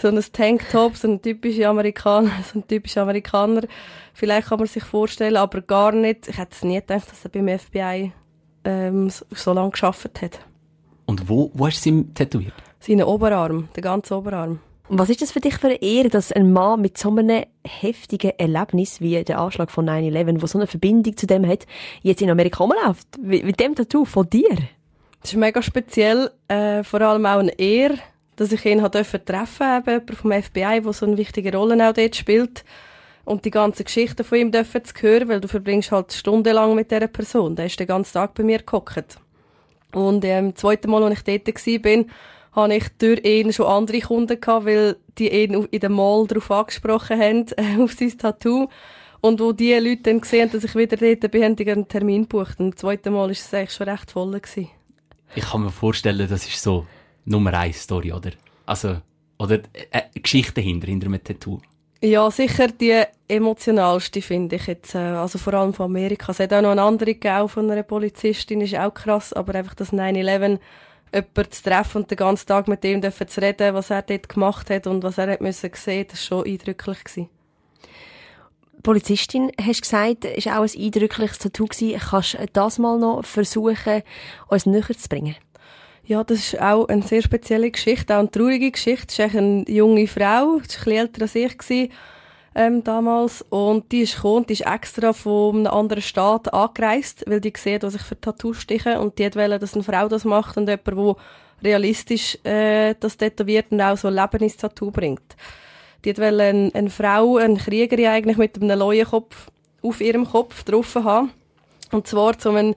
so 0.00 0.08
ein 0.08 0.24
Tanktop, 0.32 0.96
so 0.96 1.08
ein 1.08 1.20
typischer 1.20 1.68
Amerikaner, 1.68 2.30
so 2.52 2.60
ein 2.60 2.66
typischer 2.66 3.02
Amerikaner. 3.02 3.62
Vielleicht 4.14 4.48
kann 4.48 4.58
man 4.58 4.68
sich 4.68 4.84
vorstellen, 4.84 5.36
aber 5.36 5.60
gar 5.60 5.92
nicht. 5.92 6.28
Ich 6.28 6.38
hätte 6.38 6.52
es 6.52 6.62
nie 6.62 6.76
gedacht, 6.76 7.10
dass 7.10 7.24
er 7.24 7.30
beim 7.30 7.58
FBI 7.58 8.12
ähm, 8.64 9.10
so, 9.10 9.52
lange 9.52 9.70
geschafft 9.70 10.22
hat. 10.22 10.40
Und 11.06 11.28
wo, 11.28 11.50
wo 11.54 11.66
hast 11.66 11.84
du 11.84 11.90
ihn 11.90 12.14
tätowiert? 12.14 12.54
Seinen 12.80 13.04
Oberarm, 13.04 13.68
den 13.74 13.82
ganzen 13.82 14.14
Oberarm. 14.14 14.60
Was 14.90 15.10
ist 15.10 15.20
das 15.20 15.32
für 15.32 15.40
dich 15.40 15.56
für 15.58 15.66
eine 15.66 15.82
Ehre, 15.82 16.08
dass 16.08 16.32
ein 16.32 16.50
Mann 16.50 16.80
mit 16.80 16.96
so 16.96 17.10
einem 17.10 17.44
heftigen 17.62 18.32
Erlebnis 18.38 19.02
wie 19.02 19.22
der 19.22 19.38
Anschlag 19.38 19.70
von 19.70 19.86
9-11, 19.86 20.40
wo 20.40 20.46
so 20.46 20.58
eine 20.58 20.66
Verbindung 20.66 21.14
zu 21.14 21.26
dem 21.26 21.46
hat, 21.46 21.66
jetzt 22.00 22.22
in 22.22 22.30
Amerika 22.30 22.64
rumläuft? 22.64 23.18
Mit 23.20 23.60
dem 23.60 23.74
Tattoo 23.74 24.06
von 24.06 24.28
dir? 24.30 24.56
Das 25.20 25.32
ist 25.32 25.36
mega 25.36 25.60
speziell, 25.60 26.30
äh, 26.46 26.82
vor 26.84 27.02
allem 27.02 27.26
auch 27.26 27.38
eine 27.38 27.58
Ehre, 27.58 27.98
dass 28.38 28.52
ich 28.52 28.64
ihn 28.64 28.78
treffen 28.78 29.20
durfte, 29.24 29.82
eben 29.86 30.16
vom 30.16 30.32
FBI, 30.32 30.80
der 30.80 30.92
so 30.92 31.06
eine 31.06 31.18
wichtige 31.18 31.54
Rolle 31.54 31.88
auch 31.88 31.92
dort 31.92 32.14
spielt. 32.14 32.64
Und 33.24 33.44
die 33.44 33.50
ganze 33.50 33.84
Geschichte 33.84 34.24
von 34.24 34.38
ihm 34.38 34.52
dürfen 34.52 34.84
zu 34.84 34.94
hören, 35.00 35.28
weil 35.28 35.40
du 35.40 35.48
verbringst 35.48 35.90
halt 35.90 36.12
stundenlang 36.12 36.74
mit 36.74 36.90
dieser 36.90 37.08
Person. 37.08 37.56
Der 37.56 37.66
ist 37.66 37.78
den 37.78 37.88
ganzen 37.88 38.14
Tag 38.14 38.34
bei 38.34 38.44
mir 38.44 38.60
gehockt. 38.60 39.18
Und 39.92 40.24
ähm, 40.24 40.52
das 40.52 40.60
zweite 40.60 40.88
Mal, 40.88 41.02
als 41.02 41.18
ich 41.18 41.24
dort 41.24 41.46
war, 41.48 42.04
habe 42.52 42.74
ich 42.74 42.88
durch 42.98 43.24
ihn 43.24 43.52
schon 43.52 43.66
andere 43.66 44.00
Kunden 44.00 44.40
gehabt, 44.40 44.66
weil 44.66 44.96
die 45.18 45.30
ihn 45.30 45.66
in 45.70 45.80
dem 45.80 45.92
Mall 45.92 46.26
darauf 46.26 46.50
angesprochen 46.50 47.20
haben, 47.20 47.46
äh, 47.56 47.82
auf 47.82 47.92
sein 47.92 48.16
Tattoo. 48.16 48.68
Und 49.20 49.40
wo 49.40 49.50
die 49.50 49.74
Leute 49.74 50.02
dann 50.04 50.20
gesehen 50.20 50.48
dass 50.52 50.62
ich 50.62 50.76
wieder 50.76 50.96
dort 50.96 51.30
bin, 51.32 51.42
haben 51.42 51.56
einen 51.58 51.88
Termin 51.88 52.22
gebucht. 52.22 52.60
Und 52.60 52.74
das 52.74 52.80
zweite 52.80 53.10
Mal 53.10 53.22
war 53.22 53.30
es 53.30 53.52
eigentlich 53.52 53.72
schon 53.72 53.88
recht 53.88 54.12
voll. 54.12 54.30
Gewesen. 54.30 54.70
Ich 55.34 55.44
kann 55.44 55.64
mir 55.64 55.70
vorstellen, 55.70 56.28
das 56.28 56.46
ist 56.46 56.62
so 56.62 56.86
Nummer 57.28 57.54
eins 57.54 57.82
Story, 57.82 58.12
oder? 58.12 58.30
Also, 58.66 58.96
oder 59.38 59.60
äh, 59.90 60.02
Geschichte 60.20 60.60
hinter, 60.60 60.88
hinter 60.88 61.06
einem 61.06 61.22
Tattoo. 61.22 61.60
Ja, 62.00 62.30
sicher 62.30 62.68
die 62.68 63.02
emotionalste 63.26 64.22
finde 64.22 64.56
ich 64.56 64.66
jetzt, 64.66 64.94
äh, 64.94 64.98
also 64.98 65.38
vor 65.38 65.54
allem 65.54 65.74
von 65.74 65.86
Amerika. 65.86 66.30
Es 66.32 66.38
hat 66.40 66.52
auch 66.52 66.62
noch 66.62 66.70
eine 66.70 66.82
andere 66.82 67.14
gegeben 67.14 67.48
von 67.48 67.70
einer 67.70 67.82
Polizistin, 67.82 68.60
ist 68.60 68.76
auch 68.76 68.94
krass, 68.94 69.32
aber 69.32 69.54
einfach 69.56 69.74
das 69.74 69.92
9-11 69.92 70.58
jemanden 71.12 71.50
zu 71.50 71.62
treffen 71.62 72.02
und 72.02 72.10
den 72.10 72.16
ganzen 72.16 72.46
Tag 72.46 72.68
mit 72.68 72.84
ihm 72.84 73.02
zu 73.02 73.40
reden, 73.40 73.74
was 73.74 73.90
er 73.90 74.02
dort 74.02 74.28
gemacht 74.28 74.70
hat 74.70 74.86
und 74.86 75.02
was 75.02 75.18
er 75.18 75.32
hat 75.32 75.40
müssen 75.40 75.70
sehen, 75.74 76.06
das 76.08 76.30
war 76.30 76.42
schon 76.42 76.52
eindrücklich. 76.52 77.04
Gewesen. 77.04 77.28
Polizistin, 78.82 79.50
hast 79.60 79.78
du 79.78 79.80
gesagt, 79.80 80.24
ist 80.24 80.46
auch 80.48 80.62
ein 80.62 80.70
eindrückliches 80.84 81.38
Tattoo 81.38 81.66
gewesen. 81.66 81.98
Kannst 81.98 82.34
du 82.34 82.46
das 82.52 82.78
mal 82.78 82.98
noch 82.98 83.24
versuchen, 83.24 84.02
uns 84.48 84.66
näher 84.66 84.96
zu 84.96 85.08
bringen? 85.08 85.34
Ja, 86.08 86.24
das 86.24 86.38
ist 86.38 86.58
auch 86.58 86.88
eine 86.88 87.02
sehr 87.02 87.20
spezielle 87.20 87.70
Geschichte, 87.70 88.14
auch 88.14 88.20
eine 88.20 88.30
traurige 88.30 88.70
Geschichte. 88.70 89.04
Es 89.08 89.18
ist 89.18 89.36
eine 89.36 89.64
junge 89.68 90.06
Frau, 90.06 90.58
die 90.58 90.86
war 90.86 90.86
ein 90.86 90.92
älter 90.92 91.24
als 91.24 91.34
ich, 91.68 91.90
ähm, 92.54 92.82
damals. 92.82 93.44
Und 93.50 93.92
die 93.92 94.00
ist 94.00 94.14
gekommen, 94.16 94.46
die 94.46 94.54
ist 94.54 94.64
extra 94.64 95.12
von 95.12 95.66
einem 95.66 95.66
anderen 95.66 96.00
Staat 96.00 96.50
angereist, 96.50 97.24
weil 97.26 97.42
die 97.42 97.52
sieht, 97.54 97.82
was 97.82 97.94
ich 97.94 98.00
für 98.00 98.18
Tattoos 98.18 98.56
stiche. 98.62 98.98
Und 98.98 99.18
die 99.18 99.34
wollte, 99.34 99.58
dass 99.58 99.74
eine 99.74 99.82
Frau 99.82 100.08
das 100.08 100.24
macht 100.24 100.56
und 100.56 100.66
jemand, 100.66 100.86
der 100.86 101.16
realistisch 101.62 102.38
äh, 102.42 102.94
das 102.98 103.18
tätowiert 103.18 103.66
und 103.68 103.82
auch 103.82 103.98
so 103.98 104.08
ein 104.08 104.14
Leben 104.14 104.42
ins 104.44 104.56
Tattoo 104.56 104.90
bringt. 104.90 105.36
Die 106.06 106.16
wollte 106.16 106.42
eine, 106.42 106.70
eine 106.72 106.88
Frau, 106.88 107.36
eine 107.36 107.58
Kriegerin 107.58 108.06
eigentlich 108.06 108.38
mit 108.38 108.56
einem 108.56 108.78
Leuenkopf 108.78 109.48
auf 109.82 110.00
ihrem 110.00 110.26
Kopf 110.26 110.64
drauf 110.64 110.94
haben. 110.94 111.32
Und 111.92 112.06
zwar 112.06 112.38
zu 112.38 112.48
einem 112.48 112.74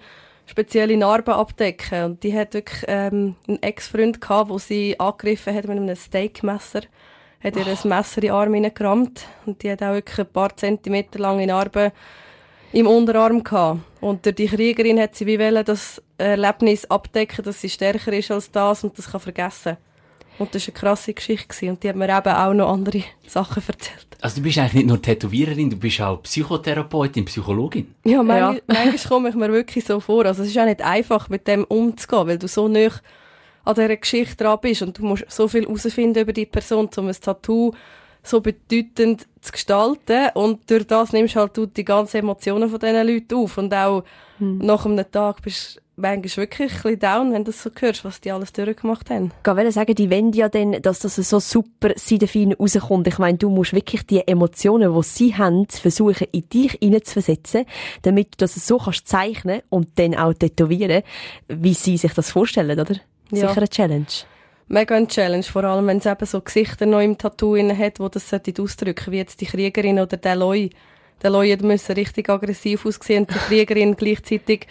spezielle 0.52 0.98
Narben 0.98 1.34
abdecken. 1.34 2.04
Und 2.04 2.24
die 2.24 2.38
hat 2.38 2.54
wirklich 2.54 2.84
ähm, 2.88 3.36
einen 3.48 3.64
Ex-Freund 3.64 4.20
gehabt, 4.20 4.50
wo 4.50 4.58
sie 4.58 5.00
angegriffen 5.00 5.56
hat 5.56 5.68
mit 5.68 5.78
einem 5.78 5.96
Steakmesser. 5.96 6.82
Hat 7.42 7.56
ihr 7.56 7.66
oh. 7.66 7.70
ein 7.70 7.90
Messer 7.90 8.18
in 8.18 8.22
den 8.22 8.32
Arm 8.32 8.54
hineingerammt. 8.54 9.26
Und 9.46 9.64
die 9.64 9.72
hat 9.72 9.82
auch 9.82 9.94
wirklich 9.94 10.20
ein 10.20 10.32
paar 10.32 10.56
Zentimeter 10.56 11.20
lange 11.20 11.48
Narben 11.48 11.92
im 12.74 12.88
Unterarm 12.88 13.44
gehabt. 13.44 13.80
Und 14.02 14.26
durch 14.26 14.36
die 14.36 14.48
Kriegerin 14.48 15.00
hat 15.00 15.16
sie 15.16 15.26
wie 15.26 15.40
wollen, 15.40 15.64
das 15.64 16.02
Erlebnis 16.18 16.90
abdecken, 16.90 17.46
dass 17.46 17.62
sie 17.62 17.70
stärker 17.70 18.14
ist 18.14 18.32
als 18.32 18.52
das 18.52 18.84
und 18.84 18.98
das 18.98 19.12
kann 19.12 19.22
vergessen. 19.22 19.78
Und 20.42 20.56
das 20.56 20.68
war 20.68 20.74
eine 20.74 20.80
krasse 20.80 21.14
Geschichte 21.14 21.70
und 21.70 21.84
die 21.84 21.90
hat 21.90 21.96
mir 21.96 22.10
eben 22.10 22.34
auch 22.34 22.54
noch 22.54 22.74
andere 22.74 23.04
Sachen 23.28 23.62
erzählt. 23.68 24.08
Also 24.22 24.38
du 24.38 24.42
bist 24.42 24.58
eigentlich 24.58 24.74
nicht 24.74 24.88
nur 24.88 25.02
Tätowiererin, 25.02 25.70
du 25.70 25.78
bist 25.78 26.02
auch 26.02 26.22
Psychotherapeutin, 26.24 27.26
Psychologin. 27.26 27.94
Ja, 28.04 28.24
manchmal, 28.24 28.56
ja. 28.56 28.62
manchmal 28.68 28.98
komme 29.08 29.30
ich 29.30 29.36
mir 29.36 29.52
wirklich 29.52 29.86
so 29.86 30.00
vor. 30.00 30.26
Also 30.26 30.42
es 30.42 30.50
ist 30.50 30.58
auch 30.58 30.66
nicht 30.66 30.82
einfach, 30.82 31.30
mit 31.30 31.48
dem 31.48 31.64
umzugehen, 31.66 32.28
weil 32.28 32.38
du 32.40 32.48
so 32.48 32.68
nah 32.68 32.90
an 33.64 33.76
dieser 33.76 33.96
Geschichte 33.96 34.44
dran 34.44 34.58
bist 34.62 34.82
und 34.82 34.98
du 34.98 35.06
musst 35.06 35.26
so 35.30 35.48
viel 35.48 35.64
herausfinden 35.64 36.20
über 36.20 36.34
die 36.34 36.48
Person, 36.48 36.90
um 36.98 37.08
ein 37.08 37.16
Tattoo 37.20 37.72
so 38.24 38.42
bedeutend 38.42 39.28
zu 39.42 39.52
gestalten 39.52 40.30
und 40.36 40.70
durch 40.70 40.86
das 40.86 41.12
nimmst 41.12 41.36
halt 41.36 41.58
du 41.58 41.66
die 41.66 41.84
ganzen 41.84 42.18
Emotionen 42.18 42.70
von 42.70 42.80
diesen 42.80 43.08
Leuten 43.08 43.36
auf 43.36 43.58
und 43.58 43.74
auch 43.74 44.04
hm. 44.38 44.60
nach 44.60 44.86
einem 44.86 45.12
Tag 45.12 45.42
bist 45.42 45.76
du 45.76 45.82
manchmal 46.02 46.46
wirklich 46.46 46.72
ein 46.72 46.82
bisschen 46.82 47.00
down, 47.00 47.34
wenn 47.34 47.44
du 47.44 47.52
das 47.52 47.64
so 47.64 47.70
hörst, 47.80 48.04
was 48.04 48.22
die 48.22 48.32
alles 48.32 48.52
durchgemacht 48.54 49.10
haben. 49.10 49.32
Ich 49.46 49.56
will 49.56 49.72
sagen, 49.72 49.96
die 49.96 50.10
wollen 50.10 50.34
ja 50.34 50.50
dann, 50.50 50.82
dass 50.82 51.00
das 51.00 51.16
so 51.16 51.40
super 51.40 51.92
seidefein 51.96 52.54
rauskommt. 52.54 53.08
Ich 53.08 53.18
meine, 53.18 53.38
du 53.38 53.50
musst 53.50 53.74
wirklich 53.74 54.06
die 54.06 54.28
Emotionen, 54.28 54.94
die 54.94 55.04
sie 55.04 55.36
haben, 55.36 55.68
versuchen, 55.70 56.28
in 56.32 56.48
dich 56.50 56.74
hineinzuversetzen, 56.82 57.66
damit 58.02 58.34
du 58.34 58.38
das 58.40 58.56
so 58.56 58.78
kannst 58.78 59.08
zeichnen 59.08 59.62
und 59.70 59.88
dann 60.00 60.16
auch 60.16 60.34
tätowieren, 60.34 61.04
wie 61.48 61.74
sie 61.74 61.98
sich 61.98 62.14
das 62.14 62.32
vorstellen, 62.32 62.80
oder? 62.80 62.96
Ja. 63.32 63.48
Sicher 63.48 63.58
eine 63.58 63.70
Challenge. 63.70 64.06
Mega 64.68 64.96
eine 64.96 65.08
Challenge, 65.08 65.44
vor 65.44 65.64
allem 65.66 65.88
wenn 65.88 65.98
es 65.98 66.06
eben 66.06 66.26
so 66.26 66.40
Gesichter 66.42 66.86
noch 66.86 67.02
im 67.02 67.18
Tattoo 67.18 67.58
hat, 67.58 68.00
wo 68.00 68.08
das 68.08 68.34
ausdrücken 68.34 69.12
wie 69.12 69.18
jetzt 69.18 69.42
die 69.42 69.46
Kriegerin 69.46 70.00
oder 70.00 70.18
der 70.18 70.36
Loi. 70.36 70.70
Der 71.22 71.30
Loi 71.30 71.56
müssen 71.62 71.92
richtig 71.94 72.30
aggressiv 72.30 72.86
aussehen 72.86 73.26
und 73.26 73.36
die 73.36 73.40
Kriegerin 73.40 73.96
gleichzeitig 73.98 74.68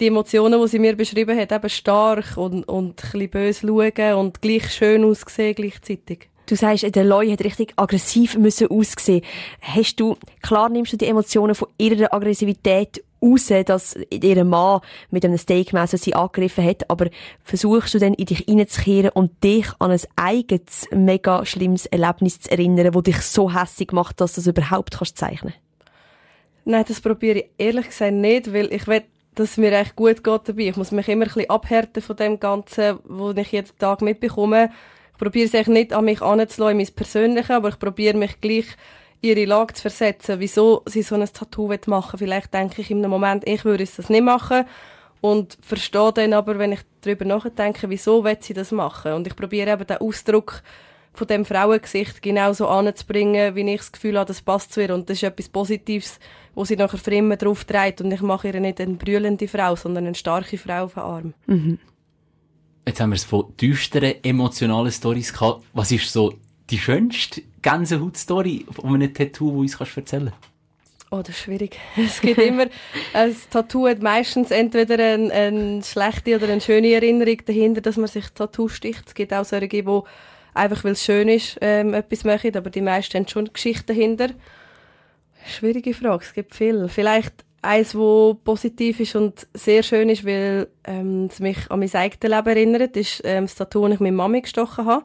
die 0.00 0.08
Emotionen, 0.08 0.60
die 0.60 0.68
sie 0.68 0.78
mir 0.78 0.96
beschrieben 0.96 1.38
hat, 1.38 1.52
eben 1.52 1.70
stark 1.70 2.36
und, 2.36 2.64
und 2.68 3.02
ein 3.04 3.10
bisschen 3.10 3.30
böse 3.30 3.66
schauen 3.66 4.14
und 4.14 4.42
gleich 4.42 4.72
schön 4.72 5.04
aussehen 5.04 5.54
gleichzeitig. 5.54 6.28
Du 6.46 6.56
sagst, 6.56 6.94
der 6.94 7.04
Loi 7.04 7.30
hat 7.30 7.42
richtig 7.42 7.72
aggressiv 7.76 8.36
müssen 8.36 8.68
aussehen. 8.68 9.22
Hast 9.62 9.98
du, 9.98 10.16
klar 10.42 10.68
nimmst 10.68 10.92
du 10.92 10.98
die 10.98 11.06
Emotionen 11.06 11.54
von 11.54 11.68
ihrer 11.78 12.12
Aggressivität 12.12 13.02
raus, 13.22 13.50
dass 13.64 13.96
ihr 14.10 14.44
Mann 14.44 14.80
mit 15.10 15.24
einem 15.24 15.38
Steakmesser 15.38 15.96
sie 15.96 16.14
angegriffen 16.14 16.64
hat, 16.64 16.90
aber 16.90 17.08
versuchst 17.42 17.94
du 17.94 17.98
dann 17.98 18.12
in 18.12 18.26
dich 18.26 18.46
reinzukehren 18.46 19.10
und 19.14 19.42
dich 19.42 19.66
an 19.78 19.90
ein 19.90 20.00
eigenes, 20.16 20.86
mega 20.90 21.46
schlimmes 21.46 21.86
Erlebnis 21.86 22.40
zu 22.40 22.50
erinnern, 22.50 22.92
das 22.92 23.02
dich 23.02 23.20
so 23.22 23.54
hässlich 23.54 23.92
macht, 23.92 24.20
dass 24.20 24.34
du 24.34 24.42
das 24.42 24.48
überhaupt 24.48 24.98
kannst 24.98 25.16
zeichnen 25.16 25.54
Nein, 26.66 26.84
das 26.88 27.00
probiere 27.00 27.40
ich 27.40 27.46
ehrlich 27.58 27.86
gesagt 27.86 28.14
nicht, 28.14 28.52
weil 28.52 28.72
ich 28.72 28.86
will 28.86 29.02
dass 29.34 29.52
es 29.52 29.56
mir 29.56 29.72
echt 29.72 29.96
gut 29.96 30.22
geht 30.22 30.48
dabei. 30.48 30.68
Ich 30.68 30.76
muss 30.76 30.92
mich 30.92 31.08
immer 31.08 31.24
ein 31.24 31.28
bisschen 31.28 31.50
abhärten 31.50 32.02
von 32.02 32.16
dem 32.16 32.40
Ganzen, 32.40 32.98
was 33.04 33.36
ich 33.36 33.52
jeden 33.52 33.78
Tag 33.78 34.02
mitbekomme. 34.02 34.70
Ich 35.12 35.18
probiere 35.18 35.46
es 35.46 35.54
echt 35.54 35.68
nicht 35.68 35.92
an 35.92 36.04
mich 36.04 36.22
anzulassen, 36.22 36.78
in 36.80 36.86
mein 36.86 36.94
Persönliches, 36.94 37.50
aber 37.50 37.68
ich 37.68 37.78
probiere 37.78 38.16
mich 38.16 38.40
gleich 38.40 38.66
ihre 39.20 39.44
Lage 39.44 39.74
zu 39.74 39.82
versetzen, 39.82 40.40
wieso 40.40 40.82
sie 40.86 41.02
so 41.02 41.14
ein 41.14 41.24
Tattoo 41.24 41.72
machen 41.86 42.20
will. 42.20 42.26
Vielleicht 42.26 42.52
denke 42.52 42.82
ich 42.82 42.90
in 42.90 42.98
einem 42.98 43.10
Moment, 43.10 43.46
ich 43.46 43.64
würde 43.64 43.84
das 43.84 44.08
nicht 44.08 44.24
machen 44.24 44.66
und 45.20 45.56
verstehe 45.62 46.12
dann 46.12 46.34
aber, 46.34 46.58
wenn 46.58 46.72
ich 46.72 46.80
darüber 47.00 47.24
nachdenke, 47.24 47.88
wieso 47.88 48.24
will 48.24 48.36
sie 48.40 48.52
das 48.52 48.72
machen. 48.72 49.14
Und 49.14 49.26
ich 49.26 49.34
probiere 49.34 49.72
eben 49.72 49.86
den 49.86 49.96
Ausdruck 49.96 50.62
von 51.14 51.26
dem 51.26 51.44
Frauengesicht 51.44 52.20
genauso 52.20 52.68
anzubringen, 52.68 53.54
wie 53.54 53.70
ich 53.70 53.78
das 53.78 53.92
Gefühl 53.92 54.18
habe, 54.18 54.28
das 54.28 54.42
passt 54.42 54.72
zu 54.72 54.82
ihr. 54.82 54.92
Und 54.92 55.08
das 55.08 55.18
ist 55.18 55.22
etwas 55.22 55.48
Positives, 55.48 56.18
wo 56.54 56.64
sie 56.64 56.76
nachher 56.76 56.98
für 56.98 57.14
immer 57.14 57.36
drauf 57.36 57.64
trägt. 57.64 58.00
Und 58.00 58.12
ich 58.12 58.20
mache 58.20 58.48
ihr 58.48 58.60
nicht 58.60 58.80
eine 58.80 58.94
brüllende 58.94 59.48
Frau, 59.48 59.76
sondern 59.76 60.06
eine 60.06 60.14
starke 60.14 60.58
Frau 60.58 60.84
auf 60.84 60.94
den 60.94 61.02
Arm. 61.02 61.34
Mhm. 61.46 61.78
Jetzt 62.86 63.00
haben 63.00 63.10
wir 63.10 63.16
es 63.16 63.24
von 63.24 63.52
düsteren, 63.60 64.14
emotionalen 64.22 64.92
Stories 64.92 65.32
gehabt. 65.32 65.64
Was 65.72 65.90
ist 65.90 66.12
so 66.12 66.34
die 66.70 66.78
schönste 66.78 67.42
Gänsehaut-Story 67.62 68.66
von 68.70 68.94
einem 68.94 69.12
Tattoo, 69.12 69.50
die 69.52 69.58
uns 69.58 69.78
kannst 69.78 69.96
erzählen 69.96 70.32
Oh, 71.10 71.18
das 71.22 71.30
ist 71.30 71.42
schwierig. 71.42 71.78
Es 71.96 72.20
gibt 72.20 72.38
immer, 72.38 72.66
ein 73.12 73.36
Tattoo 73.48 73.86
hat 73.86 74.02
meistens 74.02 74.50
entweder 74.50 74.94
eine, 74.94 75.32
eine 75.32 75.82
schlechte 75.82 76.36
oder 76.36 76.48
eine 76.48 76.60
schöne 76.60 76.92
Erinnerung 76.92 77.38
dahinter, 77.46 77.80
dass 77.80 77.96
man 77.96 78.08
sich 78.08 78.28
Tattoo 78.30 78.68
sticht. 78.68 79.04
Es 79.06 79.14
gibt 79.14 79.32
auch 79.32 79.44
solche, 79.44 79.68
die 79.68 80.00
einfach, 80.54 80.84
weil 80.84 80.92
es 80.92 81.04
schön 81.04 81.28
ist, 81.28 81.56
ähm, 81.60 81.94
etwas 81.94 82.24
machen, 82.24 82.56
aber 82.56 82.68
die 82.68 82.80
meisten 82.80 83.16
haben 83.16 83.28
schon 83.28 83.52
Geschichten 83.52 83.86
dahinter. 83.86 84.30
Schwierige 85.46 85.92
Frage, 85.92 86.24
es 86.24 86.32
gibt 86.32 86.54
viel. 86.54 86.88
Vielleicht 86.88 87.44
eins, 87.60 87.94
wo 87.94 88.34
positiv 88.34 89.00
ist 89.00 89.14
und 89.16 89.46
sehr 89.54 89.82
schön 89.82 90.08
ist, 90.08 90.24
weil 90.24 90.68
ähm, 90.84 91.28
es 91.30 91.40
mich 91.40 91.70
an 91.70 91.80
mein 91.80 91.94
eigenes 91.94 92.22
Leben 92.22 92.48
erinnert, 92.48 92.96
ist 92.96 93.20
ähm, 93.24 93.44
das 93.44 93.54
Tattoo, 93.54 93.86
das 93.86 93.94
ich 93.94 94.00
mit 94.00 94.14
Mami 94.14 94.42
gestochen 94.42 94.86
habe. 94.86 95.04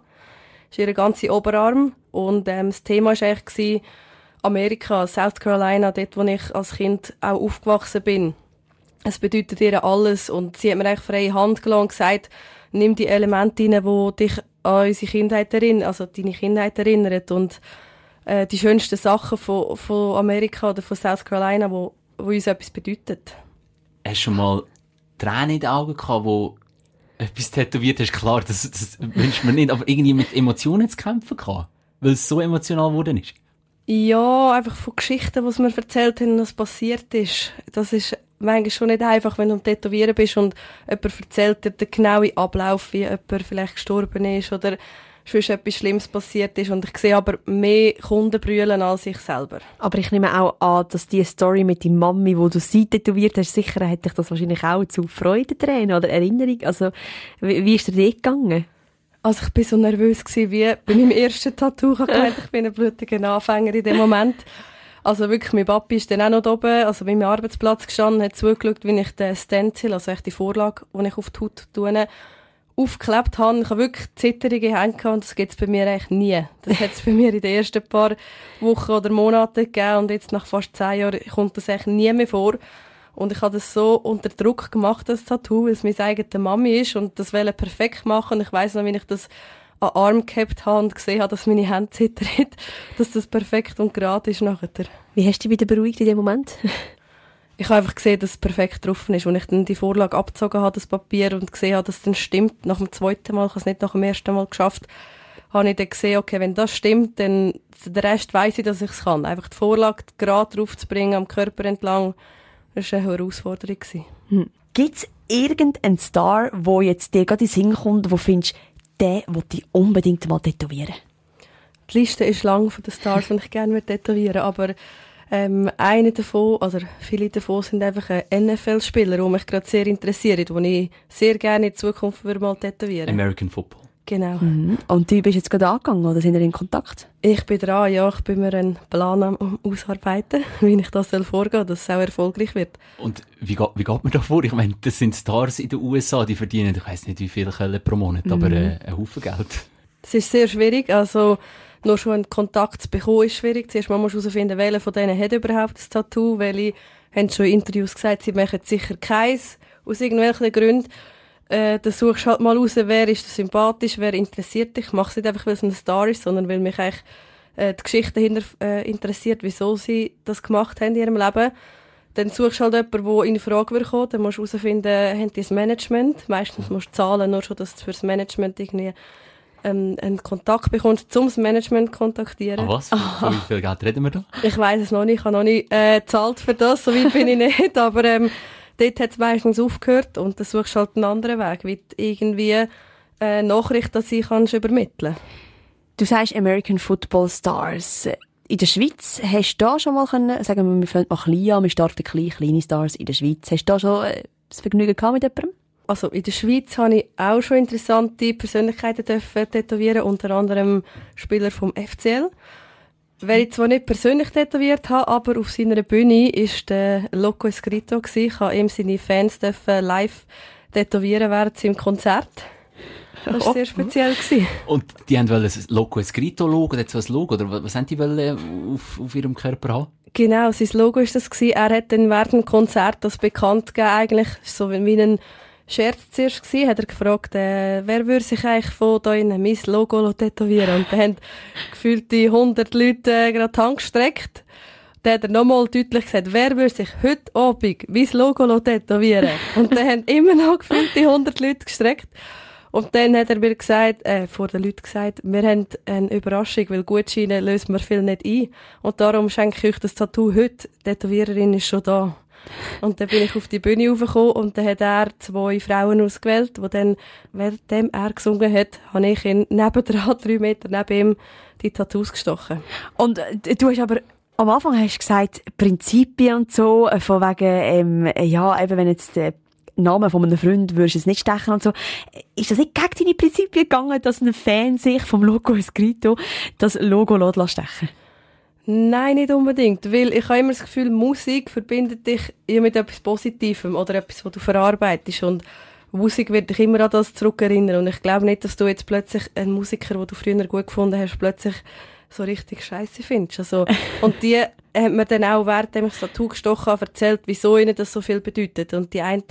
Das 0.69 0.77
ist 0.77 0.87
ihr 0.87 0.93
ganzer 0.93 1.35
Oberarm 1.35 1.93
und 2.11 2.47
ähm, 2.47 2.67
das 2.67 2.83
Thema 2.83 3.19
war 3.19 3.27
eigentlich 3.27 3.81
Amerika, 4.41 5.07
South 5.07 5.39
Carolina, 5.39 5.91
dort, 5.91 6.15
wo 6.15 6.23
ich 6.23 6.55
als 6.55 6.75
Kind 6.75 7.13
auch 7.21 7.41
aufgewachsen 7.41 8.01
bin. 8.01 8.33
Es 9.03 9.19
bedeutet 9.19 9.59
ihr 9.61 9.83
alles 9.83 10.29
und 10.29 10.57
sie 10.57 10.71
hat 10.71 10.77
mir 10.77 10.85
eigentlich 10.85 10.99
freie 11.01 11.33
Hand 11.33 11.61
gelassen 11.61 11.81
und 11.81 11.89
gesagt, 11.89 12.29
nimm 12.71 12.95
die 12.95 13.07
Elemente 13.07 13.63
rein, 13.63 13.83
die 13.83 14.15
dich 14.15 14.37
an 14.63 14.87
unsere 14.87 15.11
Kindheit 15.11 15.53
erinnern, 15.53 15.87
also 15.87 16.05
deine 16.05 16.33
Kindheit 16.33 16.77
erinnern 16.79 17.21
und 17.29 17.59
äh, 18.29 18.45
die 18.45 18.59
schönsten 18.59 18.95
Sachen 18.95 19.37
von, 19.37 19.75
von 19.75 20.17
Amerika 20.17 20.69
oder 20.69 20.81
von 20.81 20.95
South 20.95 21.25
Carolina, 21.25 21.69
wo, 21.71 21.95
wo 22.17 22.29
uns 22.29 22.45
etwas 22.45 22.69
bedeutet. 22.69 23.35
Hast 24.05 24.17
du 24.17 24.21
schon 24.21 24.35
mal 24.35 24.63
Tränen 25.17 25.51
in 25.51 25.59
den 25.61 25.69
Augen 25.69 25.97
gehabt, 25.97 26.25
wo 26.25 26.57
etwas 27.17 27.51
tätowiert 27.51 27.99
hast, 27.99 28.13
klar, 28.13 28.41
das, 28.41 28.69
das 28.69 28.97
wünscht 28.99 29.43
man 29.43 29.55
nicht, 29.55 29.71
aber 29.71 29.83
irgendwie 29.87 30.13
mit 30.13 30.33
Emotionen 30.33 30.87
zu 30.87 30.95
kämpfen 30.95 31.35
kann, 31.35 31.65
weil 31.99 32.13
es 32.13 32.29
so 32.29 32.39
emotional 32.39 32.91
geworden 32.91 33.17
ist. 33.17 33.33
Ja, 33.87 34.53
einfach 34.53 34.75
von 34.75 34.95
Geschichten, 34.95 35.49
die 35.49 35.61
mir 35.61 35.75
erzählt 35.75 36.21
haben, 36.21 36.39
was 36.39 36.53
passiert 36.53 37.11
ist. 37.15 37.51
Das 37.71 37.91
ist 37.91 38.15
manchmal 38.37 38.69
schon 38.69 38.87
nicht 38.87 39.01
einfach, 39.01 39.39
wenn 39.39 39.49
du 39.49 39.55
am 39.55 39.63
Tätowieren 39.63 40.13
bist 40.13 40.37
und 40.37 40.53
jemand 40.87 41.19
erzählt 41.19 41.65
dir 41.65 41.71
den 41.71 41.89
genauen 41.89 42.37
Ablauf, 42.37 42.93
wie 42.93 42.99
jemand 42.99 43.43
vielleicht 43.43 43.73
gestorben 43.73 44.23
ist 44.23 44.53
oder 44.53 44.77
sonst 45.31 45.49
etwas 45.49 45.75
Schlimmes 45.75 46.07
passiert 46.07 46.57
ist. 46.57 46.69
Und 46.69 46.85
ich 46.85 46.97
sehe 46.97 47.15
aber 47.15 47.39
mehr 47.45 47.93
Kunden 47.93 48.39
brüllen 48.39 48.81
als 48.81 49.05
ich 49.05 49.17
selber. 49.17 49.59
Aber 49.77 49.97
ich 49.97 50.11
nehme 50.11 50.39
auch 50.39 50.59
an, 50.59 50.85
dass 50.89 51.07
die 51.07 51.23
Story 51.23 51.63
mit 51.63 51.85
deiner 51.85 51.95
Mami, 51.95 52.37
wo 52.37 52.49
du 52.49 52.59
sie 52.59 52.85
tätowiert 52.85 53.37
hast, 53.37 53.53
sicher 53.53 53.87
hat 53.89 54.05
dich 54.05 54.13
das 54.13 54.29
wahrscheinlich 54.29 54.63
auch 54.63 54.85
zu 54.85 55.03
Freudentränen 55.07 55.95
oder 55.95 56.09
Erinnerung. 56.09 56.59
Also, 56.63 56.91
wie, 57.39 57.63
wie 57.65 57.75
ist 57.75 57.87
dir 57.87 58.05
das 58.05 58.15
gegangen? 58.15 58.65
Also 59.21 59.45
ich 59.45 59.53
bin 59.53 59.63
so 59.65 59.75
nervös 59.75 60.23
gewesen, 60.23 60.51
wie 60.51 60.73
bei 60.85 60.95
meinem 60.95 61.11
ersten 61.11 61.55
Tattoo. 61.55 61.93
Ich 61.93 61.99
ich 61.99 62.51
bin 62.51 62.65
ein 62.65 62.73
blutiger 62.73 63.21
Anfänger 63.29 63.75
in 63.75 63.83
dem 63.83 63.97
Moment. 63.97 64.45
Also 65.03 65.29
wirklich, 65.29 65.53
mein 65.53 65.65
Papi 65.65 65.95
ist 65.95 66.11
dann 66.11 66.21
auch 66.21 66.29
noch 66.29 66.45
oben, 66.45 66.85
also 66.85 67.05
bei 67.05 67.15
meinem 67.15 67.29
Arbeitsplatz 67.29 67.85
gestanden, 67.85 68.21
hat 68.21 68.35
zugeschaut, 68.35 68.83
wie 68.83 68.99
ich 68.99 69.11
den 69.15 69.35
Stencil, 69.35 69.93
also 69.93 70.11
echt 70.11 70.25
die 70.25 70.31
Vorlage, 70.31 70.83
die 70.93 71.07
ich 71.07 71.17
auf 71.17 71.29
die 71.29 71.39
Haut 71.39 71.67
tue, 71.73 72.07
aufgeklebt 72.79 73.37
habe. 73.37 73.59
Ich 73.59 73.69
habe 73.69 73.81
wirklich 73.81 74.07
zitterige 74.15 74.77
Hände 74.77 75.11
und 75.11 75.23
das 75.23 75.35
gibt 75.35 75.51
es 75.51 75.57
bei 75.57 75.67
mir 75.67 75.87
eigentlich 75.87 76.09
nie. 76.09 76.43
Das 76.61 76.79
hat 76.79 76.93
es 76.93 77.01
bei 77.01 77.11
mir 77.11 77.33
in 77.33 77.41
den 77.41 77.55
ersten 77.55 77.81
paar 77.81 78.15
Wochen 78.61 78.91
oder 78.91 79.11
Monaten 79.11 79.65
gegeben 79.65 79.97
und 79.97 80.11
jetzt 80.11 80.31
nach 80.31 80.45
fast 80.45 80.75
zehn 80.75 80.99
Jahren 80.99 81.19
kommt 81.29 81.57
das 81.57 81.69
eigentlich 81.69 81.87
nie 81.87 82.13
mehr 82.13 82.27
vor. 82.27 82.55
Und 83.15 83.33
ich 83.33 83.41
habe 83.41 83.57
das 83.57 83.73
so 83.73 83.95
unter 83.95 84.29
Druck 84.29 84.71
gemacht, 84.71 85.09
das 85.09 85.25
Tattoo, 85.25 85.65
weil 85.65 85.73
es 85.73 85.83
meine 85.83 85.99
eigene 85.99 86.41
Mami 86.41 86.77
ist 86.77 86.95
und 86.95 87.19
das 87.19 87.33
wollte 87.33 87.51
perfekt 87.51 88.05
machen. 88.05 88.39
Ich 88.39 88.53
weiss 88.53 88.75
noch, 88.75 88.85
wie 88.85 88.95
ich 88.95 89.05
das 89.05 89.27
an 89.81 89.89
Arm 89.93 90.25
gehabt 90.25 90.65
habe 90.65 90.79
und 90.79 90.95
gesehen 90.95 91.21
habe, 91.21 91.29
dass 91.29 91.47
meine 91.47 91.67
Hände 91.67 91.89
zittern, 91.89 92.27
dass 92.97 93.11
das 93.11 93.27
perfekt 93.27 93.79
und 93.79 93.93
gerade 93.93 94.31
ist 94.31 94.41
nachher. 94.41 94.69
Wie 95.15 95.27
hast 95.27 95.43
du 95.43 95.49
dich 95.49 95.59
wieder 95.59 95.65
beruhigt 95.65 95.99
in 95.99 96.05
dem 96.05 96.17
Moment? 96.17 96.57
ich 97.59 97.67
habe 97.67 97.79
einfach 97.79 97.95
gesehen, 97.95 98.19
dass 98.19 98.31
es 98.31 98.37
perfekt 98.37 98.87
drauf 98.87 99.09
ist. 99.09 99.25
Und 99.25 99.35
ich 99.35 99.45
dann 99.45 99.65
die 99.65 99.75
Vorlage 99.75 100.15
abgezogen 100.15 100.61
habe, 100.61 100.75
das 100.75 100.87
Papier, 100.87 101.33
und 101.33 101.51
gesehen 101.51 101.75
habe, 101.75 101.85
dass 101.85 101.97
es 101.97 102.03
dann 102.03 102.15
stimmt, 102.15 102.65
nach 102.65 102.77
dem 102.77 102.89
zweiten 102.89 103.35
Mal, 103.35 103.47
ich 103.47 103.51
habe 103.51 103.59
es 103.59 103.65
nicht 103.65 103.81
nach 103.81 103.91
dem 103.91 104.03
ersten 104.03 104.33
Mal 104.33 104.45
geschafft, 104.45 104.87
habe 105.51 105.69
ich 105.69 105.75
dann 105.75 105.89
gesehen, 105.89 106.19
okay, 106.19 106.39
wenn 106.39 106.53
das 106.53 106.73
stimmt, 106.73 107.19
dann 107.19 107.53
der 107.85 108.03
Rest 108.03 108.33
weiß 108.33 108.59
ich, 108.59 108.63
dass 108.63 108.81
ich 108.81 108.91
es 108.91 109.03
kann. 109.03 109.25
Einfach 109.25 109.49
die 109.49 109.57
Vorlage 109.57 110.03
gerade 110.17 110.55
drauf 110.55 110.77
zu 110.77 110.87
bringen, 110.87 111.15
am 111.15 111.27
Körper 111.27 111.65
entlang, 111.65 112.13
das 112.75 112.93
war 112.93 112.99
eine 112.99 113.11
Herausforderung. 113.11 113.77
Hm. 114.29 114.49
Gibt 114.73 114.95
es 114.95 115.07
irgendeinen 115.27 115.97
Star, 115.97 116.51
der 116.51 116.81
jetzt 116.83 117.13
dir 117.13 117.25
gerade 117.25 117.43
in 117.43 117.49
den 117.49 117.53
Sinn 117.53 117.73
kommt, 117.73 118.09
wo 118.09 118.15
findest, 118.15 118.55
den 119.01 119.23
wollte 119.27 119.57
ich 119.57 119.65
unbedingt 119.73 120.29
mal 120.29 120.39
tätowieren? 120.39 120.95
Die 121.89 121.99
Liste 121.99 122.23
ist 122.23 122.43
lang 122.43 122.69
von 122.69 122.83
den 122.83 122.93
Stars, 122.93 123.27
die 123.27 123.35
ich 123.35 123.49
gerne 123.49 123.81
tätowieren 123.81 124.35
würde, 124.35 124.43
aber 124.43 124.75
ähm, 125.31 125.69
eine 125.77 126.11
davon, 126.11 126.57
also 126.61 126.79
viele 126.99 127.29
davon 127.29 127.61
sind 127.61 127.83
einfach 127.83 128.09
NFL-Spieler, 128.33 129.17
die 129.17 129.29
mich 129.29 129.45
gerade 129.45 129.67
sehr 129.67 129.87
interessieren, 129.87 130.45
die 130.63 130.83
ich 130.83 130.91
sehr 131.07 131.37
gerne 131.37 131.67
in 131.67 131.75
Zukunft 131.75 132.23
würde 132.23 132.39
mal 132.39 132.55
tätowieren 132.55 133.09
American 133.09 133.49
Football. 133.49 133.89
Genau. 134.09 134.39
Mhm. 134.41 134.79
Und 134.87 135.11
du 135.11 135.21
bist 135.21 135.35
jetzt 135.35 135.51
gerade 135.51 135.67
angegangen 135.67 136.03
oder 136.03 136.19
sind 136.19 136.33
wir 136.33 136.41
in 136.41 136.51
Kontakt? 136.51 137.07
Ich 137.21 137.45
bin 137.45 137.59
dran, 137.59 137.93
ja. 137.93 138.09
Ich 138.09 138.21
bin 138.21 138.39
mir 138.39 138.51
einen 138.55 138.79
Plan 138.89 139.21
am 139.21 139.59
ausarbeiten, 139.61 140.43
wie 140.61 140.73
ich 140.73 140.89
das 140.89 141.11
soll 141.11 141.23
vorgehen 141.23 141.67
dass 141.67 141.83
es 141.83 141.89
auch 141.91 141.99
erfolgreich 141.99 142.55
wird. 142.55 142.79
Und 142.97 143.21
wie, 143.39 143.53
geht, 143.53 143.69
wie 143.75 143.83
geht 143.83 144.03
man 144.03 144.11
da 144.11 144.19
vor? 144.19 144.43
Ich 144.43 144.51
meine, 144.51 144.73
das 144.81 144.97
sind 144.97 145.15
Stars 145.15 145.59
in 145.59 145.69
den 145.69 145.79
USA, 145.79 146.25
die 146.25 146.33
verdienen, 146.33 146.73
ich 146.75 146.87
weiß 146.87 147.05
nicht 147.05 147.19
wie 147.19 147.29
viel 147.29 147.51
pro 147.83 147.95
Monat, 147.95 148.25
mhm. 148.25 148.31
aber 148.33 148.51
äh, 148.51 148.79
einen 148.83 148.97
Haufen 148.97 149.21
Geld. 149.21 149.67
Das 150.01 150.13
ist 150.15 150.31
sehr 150.31 150.47
schwierig, 150.47 150.89
also 150.89 151.37
nur 151.85 151.97
schon 151.97 152.13
einen 152.13 152.29
Kontakt 152.29 152.81
zu 152.81 152.89
bekommen 152.89 153.27
ist 153.27 153.35
schwierig. 153.35 153.71
Zuerst 153.71 153.89
mal 153.89 153.97
musst 153.97 154.15
du 154.15 154.19
herausfinden, 154.19 154.57
welcher 154.57 154.79
von 154.79 154.93
denen 154.93 155.17
hat 155.17 155.31
überhaupt 155.31 155.77
das 155.77 155.89
Tattoo, 155.89 156.39
welche 156.39 156.73
haben 157.15 157.29
schon 157.29 157.45
in 157.45 157.53
Interviews 157.53 157.95
gesagt, 157.95 158.23
sie 158.23 158.31
machen 158.33 158.59
sicher 158.63 158.95
keins, 158.97 159.57
aus 159.85 160.01
irgendwelchen 160.01 160.51
Gründen 160.51 160.89
äh, 161.49 161.79
dann 161.79 161.91
suchst 161.91 162.27
halt 162.27 162.39
mal 162.39 162.55
raus, 162.55 162.75
wer 162.75 163.07
ist 163.07 163.35
sympathisch, 163.35 163.97
wer 163.97 164.13
interessiert 164.13 164.77
dich. 164.77 164.87
Ich 164.87 164.93
mache 164.93 165.09
es 165.09 165.15
nicht 165.17 165.27
einfach, 165.27 165.47
weil 165.47 165.53
es 165.53 165.63
ein 165.63 165.71
Star 165.71 166.07
ist, 166.07 166.23
sondern 166.23 166.47
weil 166.47 166.59
mich 166.59 166.79
eigentlich 166.79 167.03
äh, 167.55 167.73
die 167.73 167.83
Geschichte 167.83 168.13
dahinter 168.13 168.43
äh, 168.61 168.89
interessiert, 168.89 169.41
wieso 169.41 169.75
sie 169.75 170.13
das 170.25 170.43
gemacht 170.43 170.79
haben 170.79 170.95
in 170.95 171.01
ihrem 171.01 171.17
Leben. 171.17 171.51
Dann 172.13 172.29
suchst 172.29 172.59
du 172.59 172.65
halt 172.65 172.75
jemanden, 172.75 173.15
der 173.15 173.23
in 173.25 173.39
Frage 173.39 173.73
wird 173.73 173.89
kommen. 173.89 174.09
Dann 174.09 174.21
musst 174.21 174.37
du 174.37 174.45
herausfinden, 174.45 175.19
haben 175.19 175.33
die 175.33 175.41
das 175.41 175.51
Management. 175.51 176.29
Meistens 176.29 176.69
musst 176.69 176.89
du 176.89 176.91
zahlen, 176.91 177.31
nur 177.31 177.41
schon, 177.41 177.57
dass 177.57 177.75
du 177.75 177.85
für 177.85 177.91
das 177.91 178.03
Management 178.03 178.59
irgendwie 178.59 178.93
ähm, 179.63 179.97
einen 180.01 180.21
Kontakt 180.23 180.71
bekommst, 180.71 181.15
um 181.17 181.25
das 181.25 181.37
Management 181.37 181.91
zu 181.91 181.97
kontaktieren. 181.97 182.59
Ah, 182.61 182.67
was? 182.67 182.89
Von 182.89 183.33
wie 183.33 183.47
viel 183.47 183.61
Geld 183.61 183.83
reden 183.83 184.03
wir 184.03 184.11
da? 184.11 184.23
Ich 184.43 184.57
weiß 184.57 184.81
es 184.81 184.91
noch 184.91 185.05
nicht. 185.05 185.19
Ich 185.19 185.25
habe 185.25 185.37
noch 185.37 185.43
nicht 185.43 185.71
äh, 185.71 185.99
gezahlt 185.99 186.39
für 186.39 186.53
das, 186.53 186.85
so 186.85 186.93
weit 186.93 187.13
bin 187.13 187.27
ich 187.27 187.37
nicht. 187.59 187.77
Aber 187.77 188.03
ähm, 188.05 188.29
dort 188.77 188.99
hat 188.99 189.11
es 189.11 189.17
meistens 189.17 189.59
aufgehört 189.59 190.17
und 190.17 190.39
dann 190.39 190.45
suchst 190.45 190.75
du 190.75 190.79
halt 190.79 190.91
einen 190.95 191.05
anderen 191.05 191.39
Weg, 191.39 191.63
wie 191.63 191.79
irgendwie 191.97 192.65
äh, 193.19 193.41
Nachricht, 193.41 193.95
dass 193.95 194.09
sie 194.09 194.21
kannst 194.21 194.53
übermitteln 194.53 195.15
Du 195.97 196.05
sagst 196.05 196.33
American 196.33 196.79
Football 196.79 197.27
Stars. 197.27 198.07
In 198.47 198.57
der 198.57 198.65
Schweiz 198.65 199.21
hast 199.21 199.57
du 199.57 199.65
da 199.65 199.77
schon 199.79 199.95
mal 199.95 200.07
können, 200.07 200.41
sagen 200.45 200.65
wir, 200.65 200.79
wir 200.79 200.87
fangen 200.87 201.05
mal 201.09 201.17
klein 201.17 201.51
an, 201.51 201.63
wir 201.63 201.69
starten 201.69 202.03
klein, 202.03 202.29
kleine 202.29 202.61
Stars 202.61 202.95
in 202.95 203.05
der 203.05 203.13
Schweiz. 203.13 203.51
Hast 203.51 203.65
du 203.65 203.73
da 203.73 203.79
schon 203.79 204.05
äh, 204.05 204.23
das 204.47 204.61
Vergnügen 204.61 204.95
gehabt 204.95 205.13
mit 205.13 205.23
jemandem? 205.23 205.58
Also 205.89 206.09
in 206.09 206.21
der 206.21 206.31
Schweiz 206.31 206.77
habe 206.77 206.97
ich 206.97 207.05
auch 207.17 207.41
schon 207.41 207.57
interessante 207.57 208.35
Persönlichkeiten 208.35 209.03
dürfen 209.03 209.49
tätowieren, 209.49 210.03
unter 210.03 210.29
anderem 210.29 210.83
Spieler 211.15 211.49
vom 211.49 211.73
FCL. 211.73 212.29
Wer 213.21 213.39
ich 213.39 213.53
zwar 213.53 213.67
nicht 213.67 213.87
persönlich 213.87 214.29
tätowiert 214.29 214.87
habe, 214.89 215.07
aber 215.07 215.39
auf 215.39 215.49
seiner 215.49 215.81
Bühne 215.81 216.31
war 216.31 216.49
der 216.69 217.09
Loco 217.11 217.47
Escrito. 217.47 218.03
Ich 218.13 218.39
habe 218.39 218.55
ihm 218.55 218.69
seine 218.69 218.99
Fans 218.99 219.39
live 219.65 220.27
tätowieren 220.71 221.31
während 221.31 221.57
seinem 221.57 221.75
Konzert. 221.75 222.29
Das 223.25 223.43
war 223.47 223.53
sehr 223.53 223.65
speziell. 223.65 224.15
Und 224.67 224.85
die 225.09 225.17
haben 225.17 225.27
ein 225.31 225.51
Loco 225.69 225.99
Escrito 225.99 226.45
Logo, 226.45 226.75
oder 226.75 226.85
so 226.87 226.99
ein 226.99 227.05
Logo, 227.11 227.33
oder 227.33 227.63
was 227.63 227.73
haben 227.73 227.87
die 227.87 227.97
wollen 227.97 228.75
auf, 228.75 228.99
auf 228.99 229.15
ihrem 229.15 229.33
Körper 229.33 229.73
haben? 229.73 229.87
Genau, 230.13 230.51
sein 230.51 230.69
Logo 230.73 230.99
war 230.99 231.07
das. 231.11 231.41
Er 231.41 231.69
hat 231.69 231.91
dann 231.91 232.11
während 232.11 232.33
dem 232.33 232.45
Konzert 232.45 232.97
das 233.01 233.17
bekannt 233.17 233.73
gegeben, 233.73 233.89
eigentlich 233.89 234.27
so 234.43 234.69
wie 234.69 235.01
ein 235.01 235.19
Scherz 235.69 236.09
zuerst 236.09 236.41
gewesen, 236.41 236.67
hat 236.67 236.79
er 236.79 236.85
gefragt, 236.85 237.35
äh, 237.35 237.85
wer 237.85 238.07
würde 238.07 238.25
sich 238.25 238.43
eigentlich 238.43 238.73
von 238.73 238.99
da 239.03 239.13
in 239.13 239.29
mein 239.29 239.57
Logo 239.67 240.11
tätowieren? 240.13 240.77
Und 240.77 240.87
dann 240.91 240.99
haben 240.99 241.15
gefühlt 241.69 242.11
die 242.11 242.25
100 242.25 242.73
Leute 242.73 243.11
äh, 243.11 243.31
gerade 243.31 243.53
die 243.53 243.61
Hand 243.61 243.77
gestreckt. 243.77 244.43
Dann 245.03 245.13
hat 245.13 245.23
er 245.23 245.29
nochmal 245.29 245.65
deutlich 245.67 246.05
gesagt, 246.05 246.33
wer 246.33 246.57
würde 246.57 246.73
sich 246.73 246.89
heute 247.03 247.33
Abend 247.35 247.87
mein 247.87 248.07
Logo 248.13 248.59
tätowieren? 248.59 249.29
Und 249.55 249.71
dann 249.75 249.87
haben 249.87 250.03
immer 250.05 250.33
noch 250.33 250.57
gefühlt 250.57 250.89
die 250.95 251.05
100 251.05 251.39
Leute 251.39 251.65
gestreckt. 251.65 252.09
Und 252.71 252.93
dann 252.93 253.15
hat 253.15 253.29
er 253.29 253.37
mir 253.37 253.55
gesagt, 253.55 254.05
äh, 254.05 254.27
vor 254.27 254.47
den 254.47 254.63
Leuten 254.63 254.81
gesagt, 254.81 255.21
wir 255.23 255.43
haben 255.43 255.67
eine 255.85 256.13
Überraschung, 256.13 256.65
weil 256.69 256.83
Gutscheine 256.83 257.41
lösen 257.41 257.73
wir 257.73 257.79
viel 257.79 258.01
nicht 258.01 258.25
ein. 258.25 258.49
Und 258.81 258.99
darum 258.99 259.29
schenke 259.29 259.57
ich 259.57 259.75
euch 259.75 259.79
das 259.79 259.95
Tattoo 259.95 260.33
heute. 260.33 260.67
Die 260.79 260.83
Tätowiererin 260.83 261.53
ist 261.53 261.67
schon 261.67 261.83
da. 261.83 262.15
Und 262.81 262.99
dann 262.99 263.07
bin 263.07 263.23
ich 263.23 263.35
auf 263.35 263.47
die 263.47 263.59
Bühne 263.59 263.89
raufgekommen 263.89 264.31
und 264.31 264.57
dann 264.57 264.65
hat 264.65 264.81
er 264.81 265.09
zwei 265.19 265.59
Frauen 265.59 266.01
ausgewählt, 266.01 266.57
die 266.57 266.69
dann, 266.69 266.95
währenddem 267.33 267.89
er 267.91 268.13
gesungen 268.13 268.53
hat, 268.53 268.79
habe 268.93 269.07
ich 269.07 269.25
ihn 269.25 269.45
nebendran, 269.49 270.17
drei 270.21 270.39
Meter 270.39 270.69
neben 270.69 271.09
ihm, 271.09 271.15
die 271.61 271.71
Tattoos 271.71 272.11
gestochen. 272.11 272.61
Und 272.97 273.19
äh, 273.19 273.55
du 273.55 273.69
hast 273.69 273.79
aber 273.79 274.01
am 274.37 274.49
Anfang 274.49 274.79
hast 274.79 274.95
du 274.95 274.99
gesagt, 274.99 275.41
Prinzipien 275.57 276.35
und 276.35 276.51
so, 276.51 276.87
äh, 276.87 276.99
von 276.99 277.21
wegen, 277.21 278.07
ähm, 278.07 278.13
ja, 278.25 278.61
eben 278.61 278.77
wenn 278.77 278.87
jetzt 278.87 279.15
der 279.15 279.33
Name 279.75 280.09
von 280.09 280.23
einem 280.23 280.37
Freund 280.37 280.75
würdest 280.75 280.95
du 280.95 280.99
es 280.99 281.05
nicht 281.05 281.21
stechen 281.21 281.53
und 281.53 281.63
so. 281.63 281.71
Ist 282.35 282.51
das 282.51 282.57
nicht 282.57 282.75
gegen 282.75 282.89
deine 282.99 283.13
Prinzipien 283.15 283.63
gegangen, 283.63 284.01
dass 284.01 284.21
ein 284.21 284.33
Fan 284.33 284.77
sich 284.77 285.01
vom 285.01 285.23
Logo 285.23 285.55
Escrito 285.55 286.17
das 286.57 286.75
Logo 286.79 287.15
stechen 287.47 287.65
lässt? 287.65 287.93
Nein, 288.65 289.15
nicht 289.15 289.31
unbedingt, 289.31 289.91
weil 289.91 290.13
ich 290.13 290.29
habe 290.29 290.39
immer 290.39 290.49
das 290.49 290.61
Gefühl, 290.61 290.89
Musik 290.89 291.49
verbindet 291.49 292.05
dich 292.05 292.33
ja 292.47 292.61
mit 292.61 292.75
etwas 292.75 292.99
Positivem 292.99 293.75
oder 293.75 293.95
etwas, 293.95 294.23
was 294.23 294.31
du 294.31 294.39
verarbeitest 294.39 295.23
und 295.23 295.43
Musik 295.91 296.29
wird 296.29 296.49
dich 296.49 296.59
immer 296.59 296.81
an 296.81 296.91
das 296.91 297.15
zurückerinnern 297.15 297.77
und 297.77 297.87
ich 297.87 298.01
glaube 298.01 298.25
nicht, 298.25 298.43
dass 298.43 298.55
du 298.55 298.67
jetzt 298.67 298.85
plötzlich 298.85 299.23
einen 299.33 299.53
Musiker, 299.53 299.95
den 299.95 300.05
du 300.05 300.13
früher 300.13 300.45
gut 300.45 300.67
gefunden 300.67 300.99
hast, 300.99 301.17
plötzlich 301.17 301.55
so 302.09 302.23
richtig 302.23 302.63
scheiße 302.63 303.03
findest. 303.03 303.39
Also, 303.39 303.65
und 304.01 304.21
die 304.21 304.39
hat 304.39 304.91
mir 304.91 305.05
dann 305.05 305.23
auch, 305.23 305.45
während 305.45 305.75
ich 305.75 305.81
das 305.83 305.99
Tattoo 305.99 306.27
gestochen 306.27 306.67
habe, 306.67 306.85
erzählt, 306.85 307.21
wieso 307.25 307.57
ihnen 307.57 307.75
das 307.75 307.91
so 307.91 308.01
viel 308.01 308.19
bedeutet. 308.19 308.73
Und 308.73 308.93
die 308.93 309.01
eine 309.01 309.23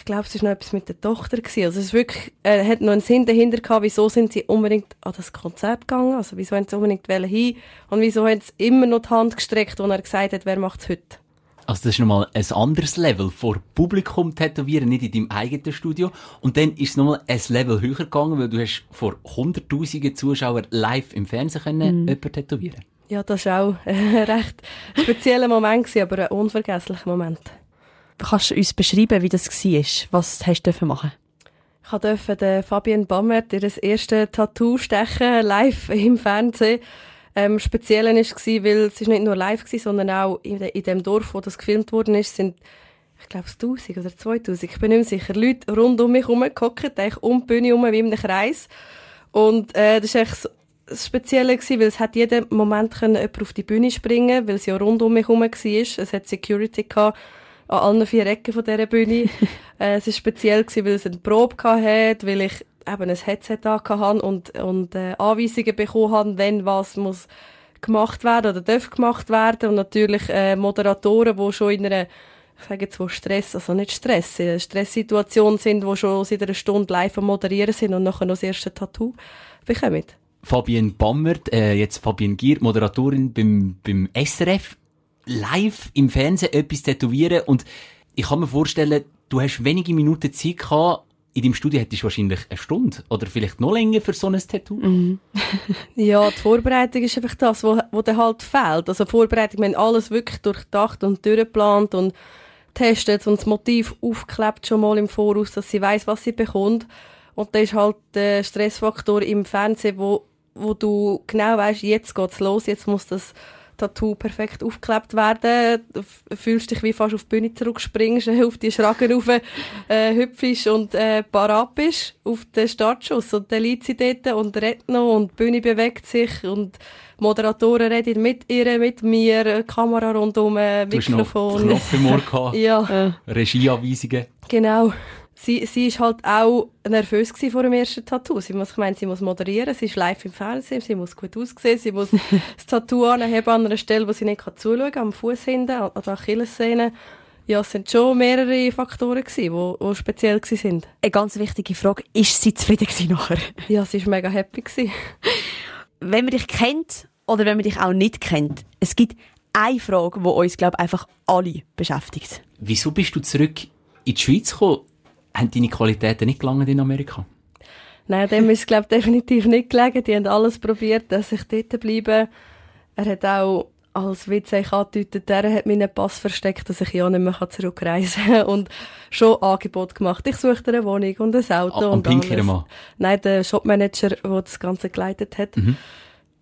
ich 0.00 0.06
glaube, 0.06 0.24
es 0.26 0.42
war 0.42 0.48
noch 0.48 0.56
etwas 0.56 0.72
mit 0.72 0.88
der 0.88 0.98
Tochter. 0.98 1.36
Gewesen. 1.36 1.64
Also 1.64 1.78
es 1.78 1.86
ist 1.86 1.92
wirklich, 1.92 2.32
äh, 2.42 2.64
hat 2.64 2.80
noch 2.80 2.92
einen 2.92 3.02
Sinn 3.02 3.26
dahinter 3.26 3.58
gehabt, 3.58 3.82
wieso 3.82 4.08
sind 4.08 4.32
sie 4.32 4.44
unbedingt 4.44 4.96
an 5.02 5.12
das 5.14 5.30
Konzert 5.30 5.86
gegangen, 5.86 6.14
also 6.14 6.38
wieso 6.38 6.56
haben 6.56 6.66
sie 6.66 6.74
unbedingt 6.74 7.06
hin 7.06 7.56
und 7.90 8.00
wieso 8.00 8.26
haben 8.26 8.40
sie 8.40 8.66
immer 8.66 8.86
noch 8.86 9.00
die 9.00 9.10
Hand 9.10 9.36
gestreckt, 9.36 9.78
und 9.78 9.90
er 9.90 10.00
gesagt 10.00 10.32
hat, 10.32 10.46
wer 10.46 10.58
macht 10.58 10.80
es 10.80 10.88
heute. 10.88 11.18
Also 11.66 11.82
das 11.84 11.94
ist 11.94 11.98
nochmal 11.98 12.28
ein 12.32 12.46
anderes 12.50 12.96
Level. 12.96 13.30
Vor 13.30 13.62
Publikum 13.74 14.34
tätowieren, 14.34 14.88
nicht 14.88 15.02
in 15.02 15.12
deinem 15.12 15.30
eigenen 15.30 15.72
Studio. 15.72 16.10
Und 16.40 16.56
dann 16.56 16.72
ist 16.72 16.90
es 16.90 16.96
nochmal 16.96 17.20
ein 17.28 17.40
Level 17.48 17.80
höher 17.82 17.94
gegangen, 17.94 18.38
weil 18.38 18.48
du 18.48 18.58
hast 18.58 18.84
vor 18.90 19.16
hunderttausenden 19.36 20.16
Zuschauern 20.16 20.66
live 20.70 21.12
im 21.12 21.26
Fernsehen 21.26 21.62
können, 21.62 22.06
mm. 22.06 22.08
jemanden 22.08 22.32
tätowieren 22.32 22.84
Ja, 23.08 23.22
das 23.22 23.44
war 23.44 23.62
auch 23.62 23.74
ein 23.84 24.16
recht 24.16 24.62
spezieller 24.94 25.46
Moment, 25.46 25.94
aber 25.98 26.30
ein 26.30 26.36
unvergesslicher 26.36 27.08
Moment. 27.08 27.38
Kannst 28.22 28.50
du 28.50 28.54
uns 28.54 28.74
beschreiben, 28.74 29.22
wie 29.22 29.28
das 29.28 29.48
war? 29.48 30.08
Was 30.10 30.46
hast 30.46 30.62
du 30.62 30.86
machen 30.86 31.12
Ich 31.84 31.98
durfte 31.98 32.36
den 32.36 32.62
Fabienne 32.62 33.06
Bammert 33.06 33.52
ihr 33.52 33.62
erstes 33.82 34.28
Tattoo 34.30 34.76
stechen, 34.78 35.44
live 35.44 35.88
im 35.88 36.18
Fernsehen. 36.18 36.80
Ähm, 37.34 37.58
speziell 37.58 38.06
war 38.06 38.16
es, 38.16 38.46
weil 38.46 38.90
es 38.94 39.00
nicht 39.00 39.22
nur 39.22 39.36
live 39.36 39.64
war, 39.72 39.78
sondern 39.78 40.10
auch 40.10 40.40
in, 40.42 40.58
de, 40.58 40.68
in 40.68 40.82
dem 40.82 41.02
Dorf, 41.02 41.32
wo 41.32 41.40
das 41.40 41.56
gefilmt 41.56 41.92
worden 41.92 42.14
ist, 42.14 42.36
sind, 42.36 42.56
ich 43.22 43.28
glaube, 43.28 43.46
es 43.46 43.54
1000 43.54 43.98
oder 43.98 44.16
2000, 44.16 44.70
ich 44.70 44.78
bin 44.78 44.90
nicht 44.90 45.10
mehr 45.10 45.20
sicher, 45.20 45.34
Leute 45.34 45.72
rund 45.72 46.00
um 46.00 46.12
mich 46.12 46.26
herumgehockt, 46.26 46.98
eigentlich 46.98 47.22
um 47.22 47.40
die 47.40 47.46
Bühne 47.46 47.68
herum, 47.68 47.84
wie 47.90 47.98
in 47.98 48.06
einem 48.06 48.16
Kreis. 48.16 48.68
Und 49.30 49.74
äh, 49.76 50.00
das 50.00 50.14
war 50.14 50.22
echt 50.22 50.50
das 50.86 51.06
Spezielle 51.06 51.56
gewesen, 51.56 51.80
weil 51.80 51.86
es 51.86 52.00
hat 52.00 52.16
jeden 52.16 52.46
Moment 52.50 53.00
jemand 53.00 53.40
auf 53.40 53.52
die 53.52 53.62
Bühne 53.62 53.90
springen, 53.90 54.46
weil 54.48 54.56
es 54.56 54.66
ja 54.66 54.76
rund 54.76 55.02
um 55.02 55.12
mich 55.12 55.28
herum 55.28 55.42
war. 55.42 55.50
Es 55.54 56.12
hat 56.12 56.26
Security 56.26 56.82
gehabt 56.82 57.16
an 57.70 57.78
allen 57.78 58.06
vier 58.06 58.26
Ecken 58.26 58.52
von 58.52 58.64
dieser 58.64 58.86
Bühne. 58.86 59.28
äh, 59.78 59.96
es 59.96 60.06
war 60.06 60.12
speziell 60.12 60.64
gewesen, 60.64 60.84
weil 60.84 60.94
es 60.94 61.06
eine 61.06 61.18
Probe 61.18 61.56
hatte, 61.62 62.26
weil 62.26 62.42
ich 62.42 62.66
eben 62.86 63.10
ein 63.10 63.16
Headset 63.16 63.60
hatte 63.64 63.94
und, 63.94 64.58
und 64.58 64.94
äh, 64.94 65.14
Anweisungen 65.18 65.76
bekommen 65.76 66.12
habe, 66.12 66.38
wenn 66.38 66.64
was 66.64 66.96
muss 66.96 67.28
gemacht 67.80 68.24
werden 68.24 68.50
oder 68.50 68.60
darf 68.60 68.90
gemacht 68.90 69.30
werden 69.30 69.70
und 69.70 69.74
natürlich 69.76 70.28
äh, 70.28 70.56
Moderatoren, 70.56 71.36
die 71.36 71.52
schon 71.52 71.70
in 71.72 71.86
einer 71.86 72.06
ich 72.58 72.66
sage 72.66 72.84
jetzt, 72.84 73.00
wo 73.00 73.08
Stress, 73.08 73.54
also 73.54 73.72
nicht 73.72 73.90
Stress, 73.90 74.38
in 74.38 74.50
einer 74.50 74.58
Stresssituation 74.58 75.56
sind, 75.56 75.82
die 75.82 75.96
schon 75.96 76.26
seit 76.26 76.42
einer 76.42 76.52
Stunde 76.52 76.92
live 76.92 77.16
am 77.16 77.24
Moderieren 77.24 77.72
sind 77.72 77.94
und 77.94 78.02
nachher 78.02 78.26
noch 78.26 78.34
das 78.34 78.42
erste 78.42 78.74
Tattoo 78.74 79.14
bekommen. 79.64 80.04
Fabienne 80.42 80.90
Bammert, 80.90 81.50
äh, 81.54 81.72
jetzt 81.72 81.98
Fabienne 81.98 82.36
Gier, 82.36 82.58
Moderatorin 82.60 83.32
beim, 83.32 83.76
beim 83.82 84.10
SRF, 84.14 84.76
live 85.30 85.90
im 85.94 86.10
Fernsehen 86.10 86.52
etwas 86.52 86.82
tätowieren 86.82 87.42
und 87.46 87.64
ich 88.14 88.26
kann 88.26 88.40
mir 88.40 88.46
vorstellen, 88.46 89.04
du 89.28 89.40
hast 89.40 89.64
wenige 89.64 89.94
Minuten 89.94 90.32
Zeit 90.32 90.58
gehabt, 90.58 91.04
in 91.32 91.42
deinem 91.42 91.54
Studio 91.54 91.78
hättest 91.78 92.02
du 92.02 92.04
wahrscheinlich 92.04 92.40
eine 92.48 92.58
Stunde 92.58 93.04
oder 93.08 93.26
vielleicht 93.28 93.60
noch 93.60 93.72
länger 93.72 94.00
für 94.00 94.12
so 94.12 94.26
ein 94.26 94.38
Tattoo. 94.38 94.74
Mhm. 94.74 95.20
ja, 95.94 96.28
die 96.28 96.36
Vorbereitung 96.36 97.04
ist 97.04 97.16
einfach 97.16 97.36
das, 97.36 97.62
was 97.62 97.84
wo, 97.92 98.02
wo 98.02 98.16
halt 98.16 98.42
fehlt. 98.42 98.88
Also 98.88 99.06
Vorbereitung, 99.06 99.60
wir 99.60 99.66
haben 99.68 99.76
alles 99.76 100.10
wirklich 100.10 100.40
durchdacht 100.40 101.04
und 101.04 101.24
durchgeplant 101.24 101.94
und 101.94 102.14
testet 102.74 103.26
und 103.28 103.38
das 103.38 103.46
Motiv 103.46 103.94
aufgeklebt 104.00 104.66
schon 104.66 104.80
mal 104.80 104.98
im 104.98 105.08
Voraus, 105.08 105.52
dass 105.52 105.70
sie 105.70 105.80
weiß, 105.80 106.08
was 106.08 106.24
sie 106.24 106.32
bekommt. 106.32 106.88
Und 107.36 107.54
da 107.54 107.60
ist 107.60 107.74
halt 107.74 107.96
der 108.14 108.42
Stressfaktor 108.42 109.22
im 109.22 109.44
Fernsehen, 109.44 109.98
wo, 109.98 110.26
wo 110.54 110.74
du 110.74 111.22
genau 111.28 111.56
weißt, 111.56 111.82
jetzt 111.82 112.14
geht's 112.14 112.40
los, 112.40 112.66
jetzt 112.66 112.88
muss 112.88 113.06
das 113.06 113.34
Tattoo 113.80 114.14
perfekt 114.14 114.62
aufgeklebt 114.62 115.14
werden. 115.14 115.82
Du 115.92 116.02
fühlst 116.36 116.70
dich 116.70 116.82
wie 116.82 116.92
fast 116.92 117.14
auf 117.14 117.24
die 117.24 117.28
Bühne 117.28 117.54
zurückspringst, 117.54 118.28
auf 118.46 118.58
die 118.58 118.70
Schragen 118.70 119.12
rauf, 119.12 119.28
äh, 119.88 120.14
hüpfst 120.14 120.66
und 120.66 120.94
äh, 120.94 121.22
parat 121.22 121.74
bist 121.74 122.16
auf 122.24 122.44
den 122.54 122.68
Startschuss. 122.68 123.32
Und 123.34 123.50
dann 123.50 123.62
liegt 123.62 123.84
sie 123.84 123.96
dort 123.96 124.26
und 124.32 124.56
redet 124.56 124.88
noch 124.88 125.16
und 125.16 125.32
die 125.32 125.36
Bühne 125.36 125.60
bewegt 125.60 126.06
sich 126.06 126.44
und 126.44 126.78
Moderatoren 127.18 127.92
reden 127.92 128.22
mit 128.22 128.50
ihr, 128.50 128.78
mit 128.78 129.02
mir, 129.02 129.62
Kamera 129.64 130.12
rundum, 130.12 130.54
Mikrofon. 130.54 131.68
Du 131.68 131.74
hast 131.74 131.92
noch 131.92 132.24
Knopf 132.26 132.54
im 132.54 132.60
ja. 132.60 133.14
Regieanweisungen. 133.26 134.26
Genau 134.48 134.92
sie, 135.44 135.64
sie 135.66 135.86
ist 135.86 135.98
halt 135.98 136.24
auch 136.24 136.68
nervös 136.88 137.32
vor 137.50 137.62
dem 137.62 137.72
ersten 137.72 138.04
Tattoo. 138.04 138.40
Sie 138.40 138.52
muss, 138.52 138.72
ich 138.72 138.76
meine, 138.76 138.96
sie 138.96 139.06
muss 139.06 139.20
moderieren, 139.20 139.74
sie 139.74 139.86
ist 139.86 139.96
live 139.96 140.24
im 140.24 140.32
Fernsehen, 140.32 140.80
sie 140.80 140.94
muss 140.94 141.16
gut 141.16 141.36
aussehen, 141.36 141.78
sie 141.78 141.92
muss 141.92 142.08
das 142.56 142.66
Tattoo 142.66 143.04
anheben 143.04 143.48
an 143.48 143.66
einer 143.66 143.76
Stelle, 143.76 144.06
wo 144.06 144.12
sie 144.12 144.24
nicht 144.24 144.42
zuschauen 144.56 144.92
kann, 144.92 145.08
am 145.08 145.12
Fuß 145.12 145.44
hinten, 145.44 145.72
an 145.72 145.90
der 145.94 146.12
Achillessehne. 146.12 146.92
Ja, 147.46 147.60
es 147.60 147.72
sind 147.72 147.90
schon 147.90 148.16
mehrere 148.18 148.70
Faktoren 148.70 149.24
gewesen, 149.24 149.76
die, 149.80 149.84
die 149.84 149.94
speziell 149.96 150.40
sind. 150.44 150.86
Eine 151.02 151.10
ganz 151.10 151.36
wichtige 151.38 151.74
Frage, 151.74 152.04
ist 152.12 152.40
sie 152.40 152.54
zufrieden 152.54 152.86
gewesen 152.86 153.10
nachher? 153.10 153.38
Ja, 153.68 153.84
sie 153.84 154.04
war 154.04 154.10
mega 154.10 154.28
happy 154.28 154.62
gewesen. 154.62 154.92
Wenn 156.00 156.24
man 156.26 156.32
dich 156.32 156.46
kennt 156.46 157.08
oder 157.26 157.44
wenn 157.44 157.56
man 157.56 157.64
dich 157.64 157.80
auch 157.80 157.92
nicht 157.92 158.20
kennt, 158.20 158.64
es 158.78 158.94
gibt 158.94 159.16
eine 159.52 159.80
Frage, 159.80 160.20
die 160.20 160.28
uns, 160.28 160.56
glaube 160.56 160.76
ich, 160.78 160.82
einfach 160.82 161.08
alle 161.26 161.62
beschäftigt. 161.74 162.42
Wieso 162.60 162.92
bist 162.92 163.16
du 163.16 163.20
zurück 163.20 163.64
in 164.04 164.14
die 164.14 164.20
Schweiz 164.20 164.52
gekommen? 164.52 164.82
Haben 165.34 165.50
deine 165.50 165.68
Qualitäten 165.68 166.26
nicht 166.26 166.40
gelangt 166.40 166.68
in 166.68 166.80
Amerika? 166.80 167.26
Nein, 168.08 168.28
dem 168.28 168.50
ist 168.50 168.66
glaube 168.66 168.88
definitiv 168.88 169.46
nicht 169.46 169.70
gelegen. 169.70 170.02
Die 170.02 170.16
haben 170.16 170.26
alles 170.26 170.58
probiert, 170.58 171.12
dass 171.12 171.32
ich 171.32 171.44
dort 171.44 171.80
bleibe. 171.80 172.28
Er 172.96 173.06
hat 173.06 173.24
auch 173.24 173.68
als 173.92 174.28
Witz 174.28 174.52
angedeutet, 174.52 175.28
er 175.30 175.52
hat 175.52 175.66
meinen 175.66 175.88
Pass 175.92 176.18
versteckt, 176.18 176.68
dass 176.68 176.80
ich 176.80 176.92
ja 176.92 177.08
nicht 177.10 177.20
mehr 177.20 177.50
zurückreisen 177.50 178.24
kann. 178.26 178.46
Und 178.46 178.68
schon 179.10 179.40
Angebot 179.42 179.94
gemacht. 179.94 180.26
Ich 180.26 180.36
suchte 180.36 180.72
eine 180.72 180.84
Wohnung 180.84 181.14
und 181.18 181.34
ein 181.34 181.52
Auto 181.52 181.86
ah, 181.86 181.88
und 181.88 182.06
alles. 182.06 182.44
Mann. 182.44 182.64
Nein, 182.98 183.20
der 183.20 183.44
Shopmanager, 183.44 184.10
der 184.10 184.42
das 184.42 184.58
Ganze 184.60 184.90
geleitet 184.90 185.38
hat. 185.38 185.56
Mhm. 185.56 185.76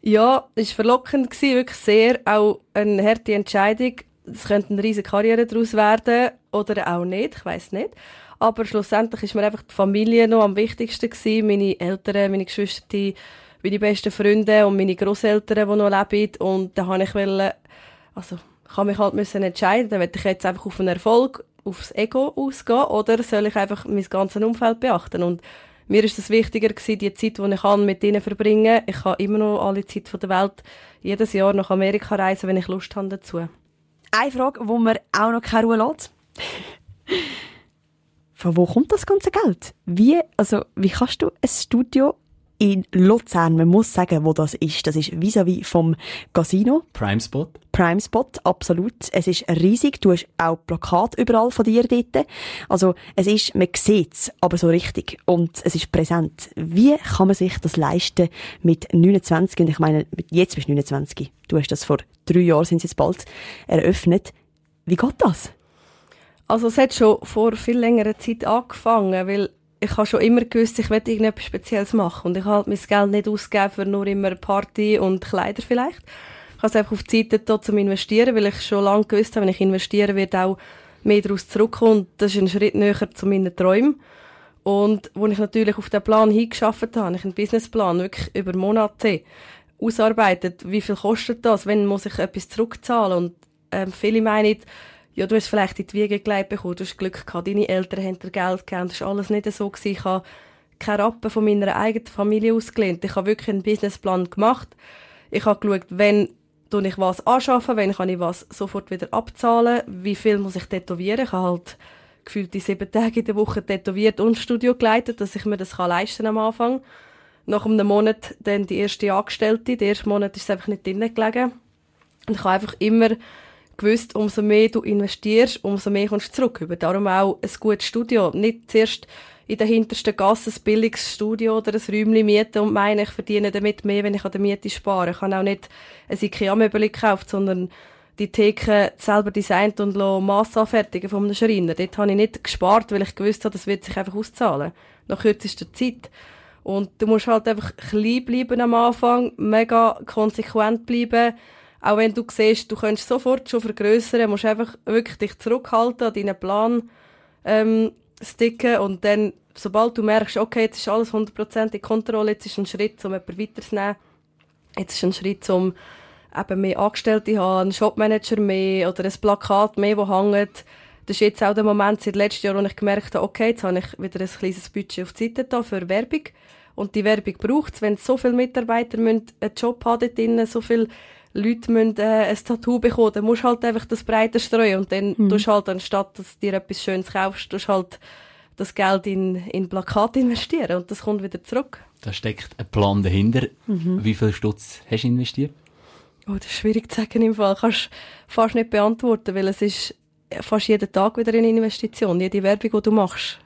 Ja, 0.03 0.49
es 0.55 0.71
war 0.71 0.77
verlockend, 0.77 1.31
gewesen, 1.31 1.57
wirklich 1.57 1.77
sehr. 1.77 2.21
Auch 2.25 2.61
eine 2.75 3.03
harte 3.03 3.35
Entscheidung. 3.35 3.97
Es 4.25 4.45
könnte 4.45 4.75
eine 4.75 4.83
riesige 4.83 5.09
Karriere 5.09 5.47
daraus 5.47 5.73
werden 5.75 6.31
oder 6.53 6.87
auch 6.95 7.05
nicht, 7.05 7.37
ich 7.37 7.45
weiß 7.45 7.73
nicht. 7.73 7.91
Aber 8.39 8.65
schlussendlich 8.65 9.23
ist 9.25 9.35
mir 9.35 9.43
einfach 9.43 9.63
die 9.63 9.75
Familie 9.75 10.29
noch 10.29 10.43
am 10.43 10.57
wichtigsten 10.57 11.11
gewesen. 11.11 11.47
Meine 11.47 11.79
Eltern, 11.81 12.31
meine 12.31 12.45
Geschwister, 12.45 13.13
meine 13.63 13.79
besten 13.79 14.13
Freunde 14.13 14.67
und 14.67 14.77
meine 14.77 14.95
Großeltern, 14.95 15.69
die 15.69 15.77
noch 15.77 16.09
leben. 16.11 16.37
Und 16.39 16.79
da 16.79 16.87
habe 16.87 17.03
ich 17.03 17.15
wollen, 17.15 17.53
also, 18.15 18.39
ich 18.71 18.85
mich 18.85 18.99
halt 18.99 19.15
müssen 19.15 19.43
entscheiden, 19.43 19.91
will 19.91 20.11
ich 20.15 20.25
jetzt 20.25 20.47
einfach 20.47 20.67
auf 20.67 20.79
einen 20.79 20.91
Erfolg, 20.91 21.45
aufs 21.65 21.93
Ego 21.93 22.33
ausgehen 22.37 22.85
oder 22.85 23.23
soll 23.23 23.47
ich 23.47 23.57
einfach 23.57 23.85
mein 23.87 24.05
ganzes 24.05 24.43
Umfeld 24.43 24.81
beachten? 24.81 25.23
Und 25.23 25.43
mir 25.89 26.05
ist 26.05 26.19
es 26.19 26.31
wichtiger 26.31 26.69
gewesen, 26.69 26.99
die 26.99 27.15
Zeit, 27.15 27.39
die 27.39 27.53
ich 27.53 27.61
kann, 27.63 27.87
mit 27.87 28.05
ihnen 28.05 28.21
verbringen. 28.21 28.83
Ich 28.87 29.03
kann 29.03 29.17
immer 29.19 29.39
noch 29.39 29.67
alle 29.67 29.85
Zeit 29.87 30.11
der 30.23 30.29
Welt 30.29 30.63
jedes 31.01 31.33
Jahr 31.33 31.55
nach 31.55 31.71
Amerika 31.71 32.15
reisen, 32.15 32.49
wenn 32.49 32.57
ich 32.57 32.69
Lust 32.69 32.95
habe 32.95 33.09
dazu. 33.09 33.49
Eine 34.11 34.31
Frage, 34.31 34.61
die 34.65 34.79
mir 34.79 35.01
auch 35.13 35.33
noch 35.33 35.43
keine 35.43 35.67
Ruhe 35.67 35.77
lässt. 35.77 36.13
Von 38.39 38.57
wo 38.57 38.67
kommt 38.67 38.93
das 38.93 39.05
ganze 39.05 39.33
Geld? 39.33 39.75
Wie, 39.85 40.21
also, 40.37 40.65
wie 40.77 40.91
kannst 40.91 41.23
du 41.23 41.27
ein 41.27 41.49
Studio 41.49 42.15
in 42.61 42.85
Luzern, 42.93 43.57
man 43.57 43.69
muss 43.69 43.93
sagen, 43.93 44.25
wo 44.25 44.33
das 44.33 44.55
ist. 44.55 44.87
Das 44.87 44.97
ist 44.97 45.13
vis-à-vis 45.13 45.61
-vis 45.61 45.65
vom 45.65 45.97
Casino. 46.33 46.83
Prime 46.93 47.21
Spot. 47.21 47.49
Prime 47.73 48.01
Spot, 48.01 48.29
absolut. 48.45 48.95
Es 49.13 49.29
ist 49.29 49.49
riesig. 49.49 50.01
Du 50.01 50.13
hast 50.13 50.27
auch 50.39 50.57
Plakat 50.67 51.17
überall 51.17 51.51
von 51.51 51.65
dir 51.65 51.85
dort. 51.85 52.27
Also, 52.69 52.95
es 53.17 53.27
ist, 53.27 53.55
man 53.55 53.69
sieht's, 53.77 54.33
aber 54.41 54.57
so 54.57 54.69
richtig. 54.69 55.19
Und 55.25 55.61
es 55.65 55.75
ist 55.75 55.93
präsent. 55.93 56.51
Wie 56.57 56.97
kann 56.97 57.29
man 57.29 57.35
sich 57.35 57.59
das 57.59 57.77
leisten 57.77 58.29
mit 58.63 58.93
29? 58.93 59.61
Und 59.61 59.69
ich 59.69 59.79
meine, 59.79 60.07
jetzt 60.31 60.57
bist 60.57 60.69
du 60.69 60.73
29. 60.73 61.33
Du 61.49 61.59
hast 61.59 61.69
das 61.69 61.85
vor 61.85 61.99
drei 62.25 62.41
Jahren, 62.41 62.65
sind 62.65 62.83
jetzt 62.83 62.97
bald, 62.97 63.25
eröffnet. 63.67 64.33
Wie 64.85 64.97
geht 64.97 65.15
das? 65.19 65.53
Also 66.49 66.69
es 66.69 66.79
hat 66.79 66.95
schon 66.95 67.19
vor 67.23 67.53
viel 67.57 67.79
längerer 67.79 68.17
Zeit 68.19 68.47
angefangen, 68.47 69.27
weil 69.27 69.51
ich 69.81 69.97
habe 69.97 70.07
schon 70.07 70.23
immer 70.23 70.45
gewusst, 70.45 70.79
ich 70.79 70.89
werde 70.89 71.11
irgendetwas 71.11 71.45
Spezielles 71.45 71.93
machen. 71.93 72.29
Und 72.29 72.37
ich 72.37 72.45
habe 72.45 72.69
mein 72.69 72.79
Geld 72.79 73.11
nicht 73.11 73.29
ausgegeben 73.29 73.71
für 73.71 73.85
nur 73.85 74.07
immer 74.07 74.35
Party 74.35 74.99
und 74.99 75.25
Kleider 75.25 75.63
vielleicht. 75.63 76.01
Ich 76.57 76.63
habe 76.63 76.69
es 76.69 76.77
einfach 76.77 76.93
auf 76.93 77.03
die 77.05 77.19
Seite 77.19 77.39
da 77.39 77.61
zum 77.61 77.79
Investieren, 77.79 78.35
weil 78.35 78.47
ich 78.47 78.63
schon 78.63 78.83
lange 78.83 79.05
gewusst 79.05 79.37
habe, 79.37 79.47
wenn 79.47 79.53
ich 79.53 79.61
investiere, 79.61 80.17
wird 80.17 80.35
auch 80.35 80.59
mehr 81.05 81.21
daraus 81.21 81.49
zurückkommen. 81.49 82.01
Und 82.01 82.09
das 82.17 82.35
ist 82.35 82.41
ein 82.41 82.49
Schritt 82.49 82.75
näher 82.75 83.11
zu 83.13 83.27
meinen 83.27 83.55
Träumen. 83.55 84.01
Und 84.65 85.11
wo 85.15 85.27
ich 85.27 85.39
natürlich 85.39 85.79
auf 85.79 85.91
den 85.91 86.03
Plan 86.03 86.31
hingeschafft 86.31 86.97
habe, 86.97 87.15
ich 87.15 87.25
einen 87.25 87.35
Businessplan 87.35 87.99
wirklich 87.99 88.35
über 88.35 88.57
Monate 88.57 89.21
ausarbeitet, 89.81 90.69
wie 90.69 90.81
viel 90.81 90.97
kostet 90.97 91.45
das, 91.45 91.67
wenn 91.67 91.87
muss 91.87 92.07
ich 92.07 92.19
etwas 92.19 92.49
zurückzahlen? 92.49 93.17
Und 93.17 93.35
ähm, 93.71 93.93
viele 93.93 94.21
meinen, 94.23 94.57
ja, 95.19 95.27
du 95.27 95.35
hast 95.35 95.49
vielleicht 95.49 95.81
in 95.81 95.87
die 95.89 95.95
Wiege 95.95 96.21
gelegt 96.21 96.49
bekommen, 96.49 96.77
du 96.77 96.85
hast 96.85 96.97
Glück 96.97 97.27
gehabt, 97.27 97.49
deine 97.49 97.69
Eltern 97.69 98.05
haben 98.05 98.19
dir 98.21 98.31
Geld 98.31 98.65
gegeben, 98.65 98.89
das 98.89 99.01
war 99.01 99.09
alles 99.09 99.31
nicht 99.31 99.53
so. 99.53 99.69
Gewesen. 99.69 99.89
Ich 99.89 100.05
habe 100.05 100.25
keine 100.79 101.03
Rappen 101.03 101.29
von 101.29 101.45
meiner 101.45 101.75
eigenen 101.75 102.07
Familie 102.07 102.55
ausgelehnt. 102.55 103.05
Ich 103.05 103.17
habe 103.17 103.27
wirklich 103.27 103.49
einen 103.49 103.65
Businessplan 103.65 104.31
gemacht. 104.31 104.69
Ich 105.33 105.45
habe 105.45 105.59
geschaut, 105.59 105.87
wenn 105.89 106.29
tue 106.71 106.87
ich 106.87 106.99
was 106.99 107.27
anschaffen, 107.27 107.77
wenn 107.77 107.93
kann 107.93 108.09
ich 108.09 108.21
was 108.21 108.47
sofort 108.51 108.93
wieder 108.93 109.09
abzahlen, 109.11 109.83
wie 109.89 110.15
viel 110.15 110.39
muss 110.39 110.55
ich 110.55 110.67
tätowieren. 110.67 111.25
Ich 111.25 111.33
habe 111.33 111.49
halt 111.49 111.79
gefühlt 112.25 112.55
die 112.55 112.61
sieben 112.61 112.89
Tage 112.89 113.19
in 113.19 113.27
der 113.27 113.35
Woche 113.35 113.67
tätowiert 113.67 114.21
und 114.21 114.39
Studio 114.39 114.77
geleitet, 114.77 115.21
dass 115.21 115.35
ich 115.35 115.45
mir 115.47 115.57
das 115.57 115.79
kann 115.79 115.89
leisten 115.89 116.27
am 116.27 116.39
Anfang. 116.39 116.81
Nach 117.45 117.67
einem 117.67 117.89
Monat 117.89 118.37
dann 118.39 118.67
die 118.67 118.77
erste 118.77 119.13
Angestellte. 119.13 119.77
Der 119.77 119.89
erste 119.89 120.09
Monat 120.09 120.37
ist 120.37 120.45
es 120.45 120.51
einfach 120.51 120.69
nicht 120.69 120.87
drinnen 120.87 121.13
gelegen. 121.13 121.53
Und 122.29 122.35
ich 122.35 122.45
habe 122.45 122.51
einfach 122.51 122.75
immer 122.79 123.09
gewusst, 123.79 124.15
umso 124.15 124.43
mehr 124.43 124.69
du 124.69 124.83
investierst, 124.83 125.65
umso 125.65 125.89
mehr 125.89 126.09
kommst 126.09 126.29
du 126.29 126.33
zurück. 126.33 126.61
Über 126.61 126.77
darum 126.77 127.07
auch 127.07 127.39
ein 127.41 127.51
gutes 127.59 127.87
Studio. 127.87 128.31
Nicht 128.35 128.71
zuerst 128.71 129.07
in 129.47 129.57
der 129.57 129.67
hintersten 129.67 130.15
Gasse 130.15 130.51
ein 130.51 130.63
billiges 130.63 131.15
Studio 131.15 131.57
oder 131.57 131.73
ein 131.73 131.81
Räumchen 131.81 132.27
mieten 132.27 132.59
und 132.59 132.73
meine, 132.75 133.05
ich 133.05 133.11
verdiene 133.11 133.51
damit 133.51 133.85
mehr, 133.85 134.05
wenn 134.05 134.13
ich 134.13 134.25
an 134.25 134.33
der 134.33 134.41
Miete 134.43 134.69
spare. 134.69 135.13
Ich 135.13 135.21
habe 135.23 135.39
auch 135.39 135.43
nicht 135.43 135.71
ein 136.09 136.19
Ikea-Möbel 136.21 136.83
gekauft, 136.83 137.31
sondern 137.31 137.71
die 138.19 138.31
Theke 138.31 138.93
selber 138.99 139.31
designt 139.31 139.81
und 139.81 139.97
Mass 139.97 140.57
anfertigen 140.57 141.09
von 141.09 141.25
einem 141.25 141.35
Schreiner. 141.35 141.75
Dort 141.75 141.97
habe 141.97 142.11
ich 142.11 142.17
nicht 142.17 142.45
gespart, 142.45 142.93
weil 142.93 143.03
ich 143.03 143.15
gewusst 143.15 143.45
habe, 143.45 143.53
das 143.53 143.67
wird 143.67 143.85
sich 143.85 143.97
einfach 143.97 144.15
auszahlen. 144.15 144.73
Nach 145.07 145.23
kürzester 145.23 145.73
Zeit. 145.73 146.11
Und 146.63 146.91
du 146.99 147.07
musst 147.07 147.29
halt 147.29 147.49
einfach 147.49 147.75
klein 147.77 148.25
bleiben 148.25 148.61
am 148.61 148.75
Anfang, 148.75 149.33
mega 149.37 149.99
konsequent 150.05 150.85
bleiben. 150.85 151.35
Auch 151.81 151.97
wenn 151.97 152.13
du 152.13 152.25
siehst, 152.29 152.71
du 152.71 152.77
könntest 152.77 153.09
sofort 153.09 153.49
schon 153.49 153.61
vergrößern, 153.61 154.29
musst 154.29 154.45
einfach 154.45 154.77
wirklich 154.85 155.19
dich 155.19 155.39
zurückhalten, 155.39 156.09
an 156.09 156.13
deinen 156.13 156.39
Plan 156.39 156.91
ähm, 157.45 157.93
sticken 158.21 158.79
und 158.79 159.05
dann, 159.05 159.33
sobald 159.55 159.97
du 159.97 160.03
merkst, 160.03 160.39
okay, 160.39 160.63
jetzt 160.63 160.79
ist 160.79 160.89
alles 160.89 161.13
100% 161.13 161.73
in 161.73 161.83
Kontrolle, 161.83 162.33
jetzt 162.33 162.47
ist 162.47 162.59
ein 162.59 162.67
Schritt, 162.67 163.05
um 163.05 163.13
jemanden 163.13 163.39
weiterzunehmen, 163.39 163.97
jetzt 164.77 164.95
ist 164.95 165.05
ein 165.05 165.13
Schritt, 165.13 165.49
um 165.51 165.75
eben 166.37 166.61
mehr 166.61 166.79
Angestellte 166.79 167.33
zu 167.33 167.39
haben, 167.39 167.61
einen 167.61 167.73
Shopmanager 167.73 168.41
mehr 168.41 168.89
oder 168.89 169.05
ein 169.05 169.15
Plakat 169.21 169.79
mehr, 169.79 169.97
das 169.97 170.09
hängt. 170.09 170.65
Das 171.07 171.17
ist 171.17 171.21
jetzt 171.21 171.43
auch 171.43 171.55
der 171.55 171.65
Moment 171.65 172.03
seit 172.03 172.17
letztem 172.17 172.49
Jahr, 172.49 172.63
wo 172.63 172.67
ich 172.67 172.77
gemerkt 172.77 173.15
habe, 173.15 173.25
okay, 173.25 173.49
jetzt 173.49 173.65
habe 173.65 173.79
ich 173.79 173.99
wieder 173.99 174.21
ein 174.21 174.29
kleines 174.29 174.69
Budget 174.69 175.05
auf 175.05 175.15
die 175.15 175.29
Seite 175.29 175.45
da 175.45 175.63
für 175.63 175.89
Werbung. 175.89 176.25
Und 176.75 176.95
die 176.95 177.03
Werbung 177.03 177.35
braucht 177.39 177.75
es, 177.75 177.83
wenn 177.83 177.97
so 177.97 178.19
viele 178.19 178.35
Mitarbeiter 178.35 178.99
einen 178.99 179.25
Job 179.57 179.85
haben 179.87 180.01
dort 180.01 180.19
drin, 180.19 180.45
so 180.47 180.61
viele 180.61 180.89
Leute 181.39 181.71
müssen 181.71 181.97
äh, 181.99 182.27
ein 182.29 182.37
Tattoo 182.37 182.79
bekommen, 182.79 183.13
dann 183.15 183.25
musst 183.25 183.43
du 183.43 183.49
halt 183.49 183.65
einfach 183.65 183.87
das 183.87 184.05
breiter 184.05 184.39
streuen 184.39 184.81
und 184.81 184.93
dann 184.93 185.15
mhm. 185.17 185.29
tust 185.29 185.47
halt, 185.47 185.69
anstatt 185.69 186.19
dass 186.19 186.39
du 186.39 186.47
dir 186.47 186.55
etwas 186.55 186.83
Schönes 186.83 187.13
kaufst, 187.13 187.51
tust 187.51 187.69
halt 187.69 187.99
das 188.57 188.75
Geld 188.75 189.07
in, 189.07 189.37
in 189.37 189.69
Plakat 189.69 190.17
investieren 190.17 190.77
und 190.77 190.91
das 190.91 191.03
kommt 191.03 191.23
wieder 191.23 191.43
zurück. 191.43 191.83
Da 192.01 192.13
steckt 192.13 192.51
ein 192.59 192.67
Plan 192.67 193.03
dahinter. 193.03 193.47
Mhm. 193.67 194.05
Wie 194.05 194.15
viel 194.15 194.33
Stutz 194.33 194.81
hast 194.91 195.05
du 195.05 195.09
investiert? 195.09 195.53
Oh, 196.29 196.35
das 196.35 196.47
ist 196.47 196.59
schwierig 196.59 196.91
zu 196.91 197.01
sagen 197.01 197.23
im 197.23 197.35
Fall. 197.35 197.57
Kannst 197.59 197.91
fast 198.27 198.55
nicht 198.55 198.71
beantworten, 198.71 199.35
weil 199.35 199.49
es 199.49 199.63
ist 199.63 199.95
fast 200.41 200.69
jeden 200.69 200.91
Tag 200.93 201.17
wieder 201.17 201.33
eine 201.33 201.49
Investition, 201.49 202.21
jede 202.21 202.43
Werbung, 202.43 202.71
die 202.71 202.83
du 202.83 202.91
machst. 202.91 203.39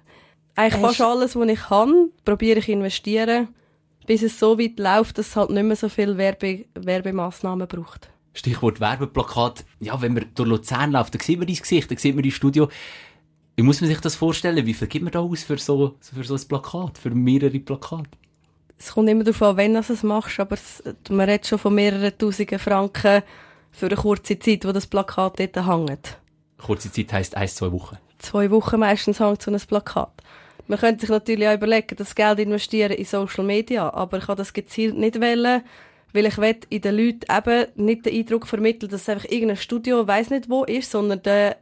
Eigentlich 0.55 0.83
fast 0.83 1.01
alles, 1.01 1.37
was 1.37 1.49
ich 1.49 1.61
kann, 1.61 2.11
probiere 2.25 2.59
ich 2.59 2.69
investieren 2.69 3.49
bis 4.07 4.23
es 4.23 4.39
so 4.39 4.59
weit 4.59 4.79
läuft, 4.79 5.19
dass 5.19 5.29
es 5.29 5.37
halt 5.37 5.51
nicht 5.51 5.63
mehr 5.63 5.77
so 5.77 5.89
viele 5.89 6.17
Werbe 6.17 6.65
Werbemaßnahmen 6.75 7.69
braucht. 7.69 8.11
Stichwort 8.35 8.81
Werbeplakat. 8.81 9.65
Ja, 9.81 10.01
wenn 10.01 10.15
man 10.15 10.27
durch 10.35 10.49
Luzern 10.49 10.93
läuft, 10.93 11.15
dann 11.15 11.21
sieht 11.21 11.39
man 11.39 11.47
dein 11.47 11.57
Gesicht, 11.57 11.91
dann 11.91 11.99
sieht 11.99 12.15
man 12.15 12.23
dein 12.23 12.33
Studio. 12.33 12.69
Wie 13.57 13.63
muss 13.63 13.81
man 13.81 13.89
sich 13.89 14.01
das 14.01 14.15
vorstellen? 14.15 14.65
Wie 14.65 14.75
viel 14.75 14.89
gibt 14.89 15.05
man 15.05 15.13
da 15.13 15.21
aus 15.21 15.43
für 15.43 15.59
so, 15.59 15.97
für 16.01 16.25
so 16.25 16.35
ein 16.35 16.49
Plakat, 16.49 16.97
für 16.97 17.11
mehrere 17.11 17.59
Plakate? 17.59 18.09
Es 18.79 18.93
kommt 18.93 19.09
immer 19.11 19.23
darauf 19.23 19.43
an, 19.43 19.57
wenn 19.59 19.75
du 19.75 19.81
es 19.81 20.03
machst, 20.03 20.41
aber 20.41 20.55
es, 20.55 20.83
man 21.09 21.29
redet 21.29 21.47
schon 21.47 21.59
von 21.59 21.75
mehreren 21.75 22.17
Tausenden 22.17 22.59
Franken 22.59 23.23
für 23.71 23.87
eine 23.87 23.97
kurze 23.97 24.39
Zeit, 24.39 24.65
wo 24.65 24.73
das 24.73 24.87
Plakat 24.87 25.39
dort 25.39 25.67
hängt. 25.67 26.19
Kurze 26.59 26.91
Zeit 26.91 27.13
heisst 27.13 27.37
ein, 27.37 27.49
zwei 27.49 27.71
Wochen? 27.71 27.99
Zwei 28.19 28.51
Wochen 28.51 28.81
meistens 28.81 29.21
hängt 29.21 29.43
so 29.43 29.51
ein 29.51 29.61
Plakat. 29.61 30.13
Man 30.73 30.81
könnte 30.81 31.03
sich 31.03 31.11
natürlich 31.11 31.47
auch 31.47 31.53
überlegen, 31.53 31.97
das 31.99 32.15
Geld 32.15 32.39
investieren 32.39 32.93
in 32.93 33.05
Social 33.05 33.45
Media, 33.45 33.93
aber 33.93 34.17
ich 34.17 34.25
kann 34.25 34.39
das 34.39 34.55
gezielt 34.55 34.97
nicht 34.97 35.21
wählen, 35.21 35.61
weil 36.15 36.25
ich 36.25 36.39
will 36.39 36.57
in 36.71 36.81
den 36.81 36.97
Leuten 36.97 37.27
eben 37.31 37.67
nicht 37.85 38.07
den 38.07 38.15
Eindruck 38.15 38.47
vermitteln, 38.47 38.89
dass 38.89 39.03
es 39.03 39.09
einfach 39.11 39.31
irgendein 39.31 39.59
Studio, 39.59 40.09
weiß 40.09 40.31
nicht 40.31 40.49
wo 40.49 40.65
ist, 40.65 40.91
sondern 40.91 41.23
der 41.25 41.59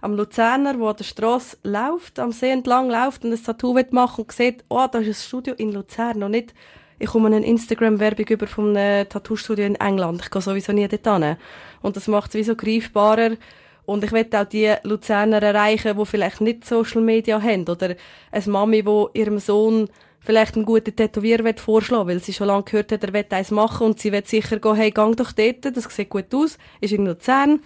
am 0.00 0.16
Luzerner, 0.16 0.76
wo 0.80 0.88
an 0.88 0.96
der 0.96 1.04
Straße 1.04 1.58
läuft, 1.62 2.18
am 2.18 2.32
See 2.32 2.50
entlang 2.50 2.90
läuft 2.90 3.24
und 3.24 3.32
ein 3.32 3.40
Tattoo 3.40 3.78
machen 3.92 4.24
und 4.24 4.32
sieht, 4.32 4.64
oh, 4.68 4.88
da 4.90 4.98
ist 4.98 5.06
ein 5.06 5.14
Studio 5.14 5.54
in 5.54 5.70
Luzern 5.70 6.20
und 6.24 6.32
nicht, 6.32 6.52
ich 6.98 7.10
komme 7.10 7.28
eine 7.28 7.46
Instagram-Werbung 7.46 8.26
über 8.26 8.48
von 8.48 8.76
einem 8.76 9.08
Tattoo-Studio 9.08 9.66
in 9.66 9.76
England. 9.76 10.22
Ich 10.22 10.30
gehe 10.32 10.42
sowieso 10.42 10.72
nie 10.72 10.88
dort 10.88 11.06
hin. 11.06 11.36
Und 11.80 11.94
das 11.94 12.08
macht 12.08 12.30
es 12.30 12.34
wie 12.34 12.42
so 12.42 12.56
greifbarer, 12.56 13.36
und 13.88 14.04
ich 14.04 14.12
möchte 14.12 14.38
auch 14.38 14.44
die 14.44 14.74
Luzerner 14.82 15.42
erreichen, 15.42 15.96
die 15.98 16.04
vielleicht 16.04 16.42
nicht 16.42 16.66
Social 16.66 17.00
Media 17.00 17.40
haben. 17.40 17.66
Oder 17.66 17.94
eine 18.30 18.44
Mami, 18.46 18.82
die 18.82 19.18
ihrem 19.18 19.38
Sohn 19.38 19.88
vielleicht 20.20 20.56
einen 20.56 20.66
guten 20.66 20.94
Tätowierer 20.94 21.54
vorschlagen 21.56 22.06
weil 22.06 22.22
sie 22.22 22.34
schon 22.34 22.48
lange 22.48 22.64
gehört 22.64 22.92
hat, 22.92 23.02
er 23.02 23.14
will 23.14 23.24
eins 23.30 23.50
machen 23.50 23.86
und 23.86 23.98
sie 23.98 24.12
wird 24.12 24.28
sicher 24.28 24.58
gehen, 24.58 24.74
hey, 24.74 24.90
gang 24.90 25.16
doch 25.16 25.32
dort, 25.32 25.64
das 25.74 25.84
sieht 25.84 26.10
gut 26.10 26.34
aus, 26.34 26.58
ist 26.82 26.92
in 26.92 27.06
Luzern, 27.06 27.60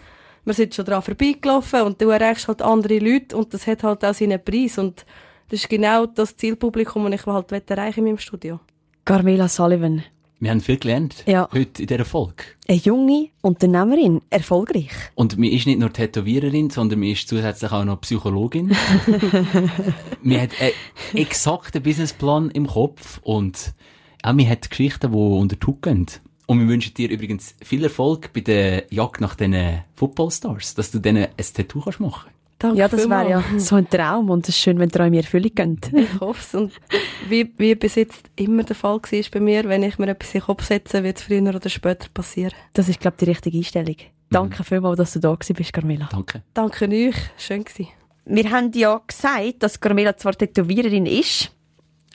wir 0.45 0.55
sind 0.55 0.73
schon 0.73 0.85
dran 0.85 1.03
vorbeigelaufen 1.03 1.83
und 1.83 2.01
du 2.01 2.11
erreichst 2.11 2.47
halt 2.47 2.63
andere 2.63 3.01
Leute 3.01 3.37
und 3.37 3.53
das 3.53 3.67
hat 3.67 3.83
halt 3.83 4.05
auch 4.05 4.15
seinen 4.15 4.43
Preis 4.45 4.79
und 4.79 5.05
das 5.49 5.61
ist 5.61 5.69
genau 5.69 6.07
das 6.07 6.37
Zielpublikum, 6.37 7.11
das 7.11 7.21
ich 7.21 7.27
halt 7.27 7.71
erreichen 7.71 8.01
in 8.01 8.05
meinem 8.05 8.19
Studio. 8.19 8.61
Carmela 9.05 9.49
Sullivan, 9.49 10.05
wir 10.43 10.51
haben 10.51 10.61
viel 10.61 10.77
gelernt 10.77 11.23
ja. 11.27 11.49
heute 11.53 11.83
in 11.83 11.87
dieser 11.87 12.05
Folge. 12.05 12.43
Eine 12.67 12.79
junge 12.79 13.29
Unternehmerin, 13.43 14.23
erfolgreich. 14.29 14.91
Und 15.15 15.39
mir 15.39 15.53
ist 15.53 15.69
nicht 15.69 15.79
nur 15.79 15.93
Tätowiererin, 15.93 16.69
sondern 16.69 16.99
mir 16.99 17.13
ist 17.13 17.29
zusätzlich 17.29 17.71
auch 17.71 17.85
noch 17.85 18.01
Psychologin. 18.01 18.75
mir 20.23 20.41
hat 20.41 20.51
einen 20.61 20.73
exakten 21.15 21.81
Businessplan 21.81 22.51
im 22.51 22.67
Kopf 22.67 23.21
und 23.23 23.73
auch 24.25 24.33
mir 24.33 24.49
hat 24.49 24.69
Geschichten, 24.69 25.13
die 25.13 25.17
unter 25.17 25.55
die 25.55 25.65
Haut 25.65 25.83
gehen. 25.83 26.07
Und 26.47 26.59
wir 26.59 26.67
wünschen 26.67 26.95
dir 26.95 27.09
übrigens 27.09 27.55
viel 27.63 27.85
Erfolg 27.85 28.33
bei 28.33 28.41
der 28.41 28.93
Jagd 28.93 29.21
nach 29.21 29.37
diesen 29.37 29.85
Footballstars, 29.95 30.75
dass 30.75 30.91
du 30.91 30.99
denen 30.99 31.29
ein 31.37 31.47
Tattoo 31.55 31.79
machen 31.79 32.11
kannst. 32.11 32.32
Danke 32.63 32.79
ja, 32.79 32.87
das 32.87 33.11
wäre 33.11 33.29
ja 33.29 33.45
so 33.59 33.75
ein 33.75 33.91
Traum 33.91 34.31
und 34.31 34.49
es 34.49 34.55
ist 34.55 34.61
schön, 34.61 34.79
wenn 34.79 34.89
Träume 34.89 35.17
Erfüllung 35.17 35.53
gehen. 35.53 35.81
Ich 35.93 36.21
hoffe 36.21 36.41
es. 36.41 36.55
Und 36.55 36.73
wie, 37.29 37.53
wie 37.59 37.75
bis 37.75 37.97
jetzt 37.97 38.31
immer 38.37 38.63
der 38.63 38.77
Fall 38.77 39.01
war 39.03 39.23
bei 39.33 39.41
mir, 39.41 39.65
wenn 39.69 39.83
ich 39.83 39.99
mir 39.99 40.09
etwas 40.09 40.33
in 40.33 40.41
den 40.41 40.47
Kopf 40.47 40.65
setze, 40.65 41.03
wird 41.03 41.19
es 41.19 41.25
früher 41.25 41.43
oder 41.43 41.69
später 41.69 42.07
passieren. 42.15 42.53
Das 42.73 42.89
ist, 42.89 43.01
glaube 43.01 43.17
ich, 43.19 43.25
die 43.25 43.31
richtige 43.31 43.59
Einstellung. 43.59 43.97
Danke 44.31 44.61
mhm. 44.61 44.65
vielmals, 44.65 44.97
dass 44.97 45.13
du 45.13 45.19
da 45.19 45.35
bist, 45.35 45.73
Carmela. 45.73 46.09
Danke. 46.13 46.43
Danke 46.55 46.89
euch. 46.89 47.17
Schön 47.37 47.65
gewesen. 47.65 47.89
Wir 48.27 48.49
haben 48.53 48.71
ja 48.75 49.01
gesagt, 49.05 49.65
dass 49.65 49.81
Carmela 49.81 50.17
zwar 50.17 50.35
Tätowiererin 50.35 51.07
ist, 51.07 51.51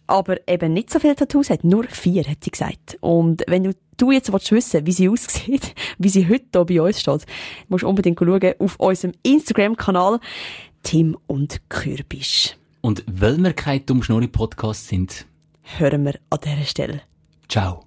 aber 0.08 0.38
eben 0.48 0.74
nicht 0.74 0.90
so 0.90 1.00
viele 1.00 1.16
Tattoos 1.16 1.50
hat. 1.50 1.64
Nur 1.64 1.84
vier, 1.86 2.24
hat 2.24 2.44
sie 2.44 2.52
gesagt. 2.52 2.98
Und 3.02 3.44
wenn 3.48 3.66
du, 3.66 3.74
du 3.98 4.12
jetzt 4.12 4.32
willst 4.32 4.52
wissen 4.52 4.86
wie 4.86 4.92
sie 4.92 5.10
aussieht, 5.10 5.76
wie 5.98 6.10
sie 6.10 6.28
heute 6.28 6.46
hier 6.54 6.66
bei 6.66 6.82
uns 6.82 7.00
steht, 7.00 7.26
musst 7.68 7.84
du 7.84 7.90
unbedingt 7.90 8.20
schauen 8.20 8.54
auf 8.60 8.80
unserem 8.80 9.14
Instagram-Kanal 9.24 10.20
Tim 10.84 11.18
und 11.28 11.62
Kürbisch. 11.70 12.56
Und 12.82 13.04
weil 13.08 13.38
wir 13.38 13.54
kein 13.54 13.86
Dummschnurri-Podcast 13.86 14.88
sind, 14.88 15.26
hören 15.78 16.06
wir 16.06 16.16
an 16.30 16.40
dieser 16.44 16.64
Stelle. 16.64 17.02
Ciao. 17.50 17.87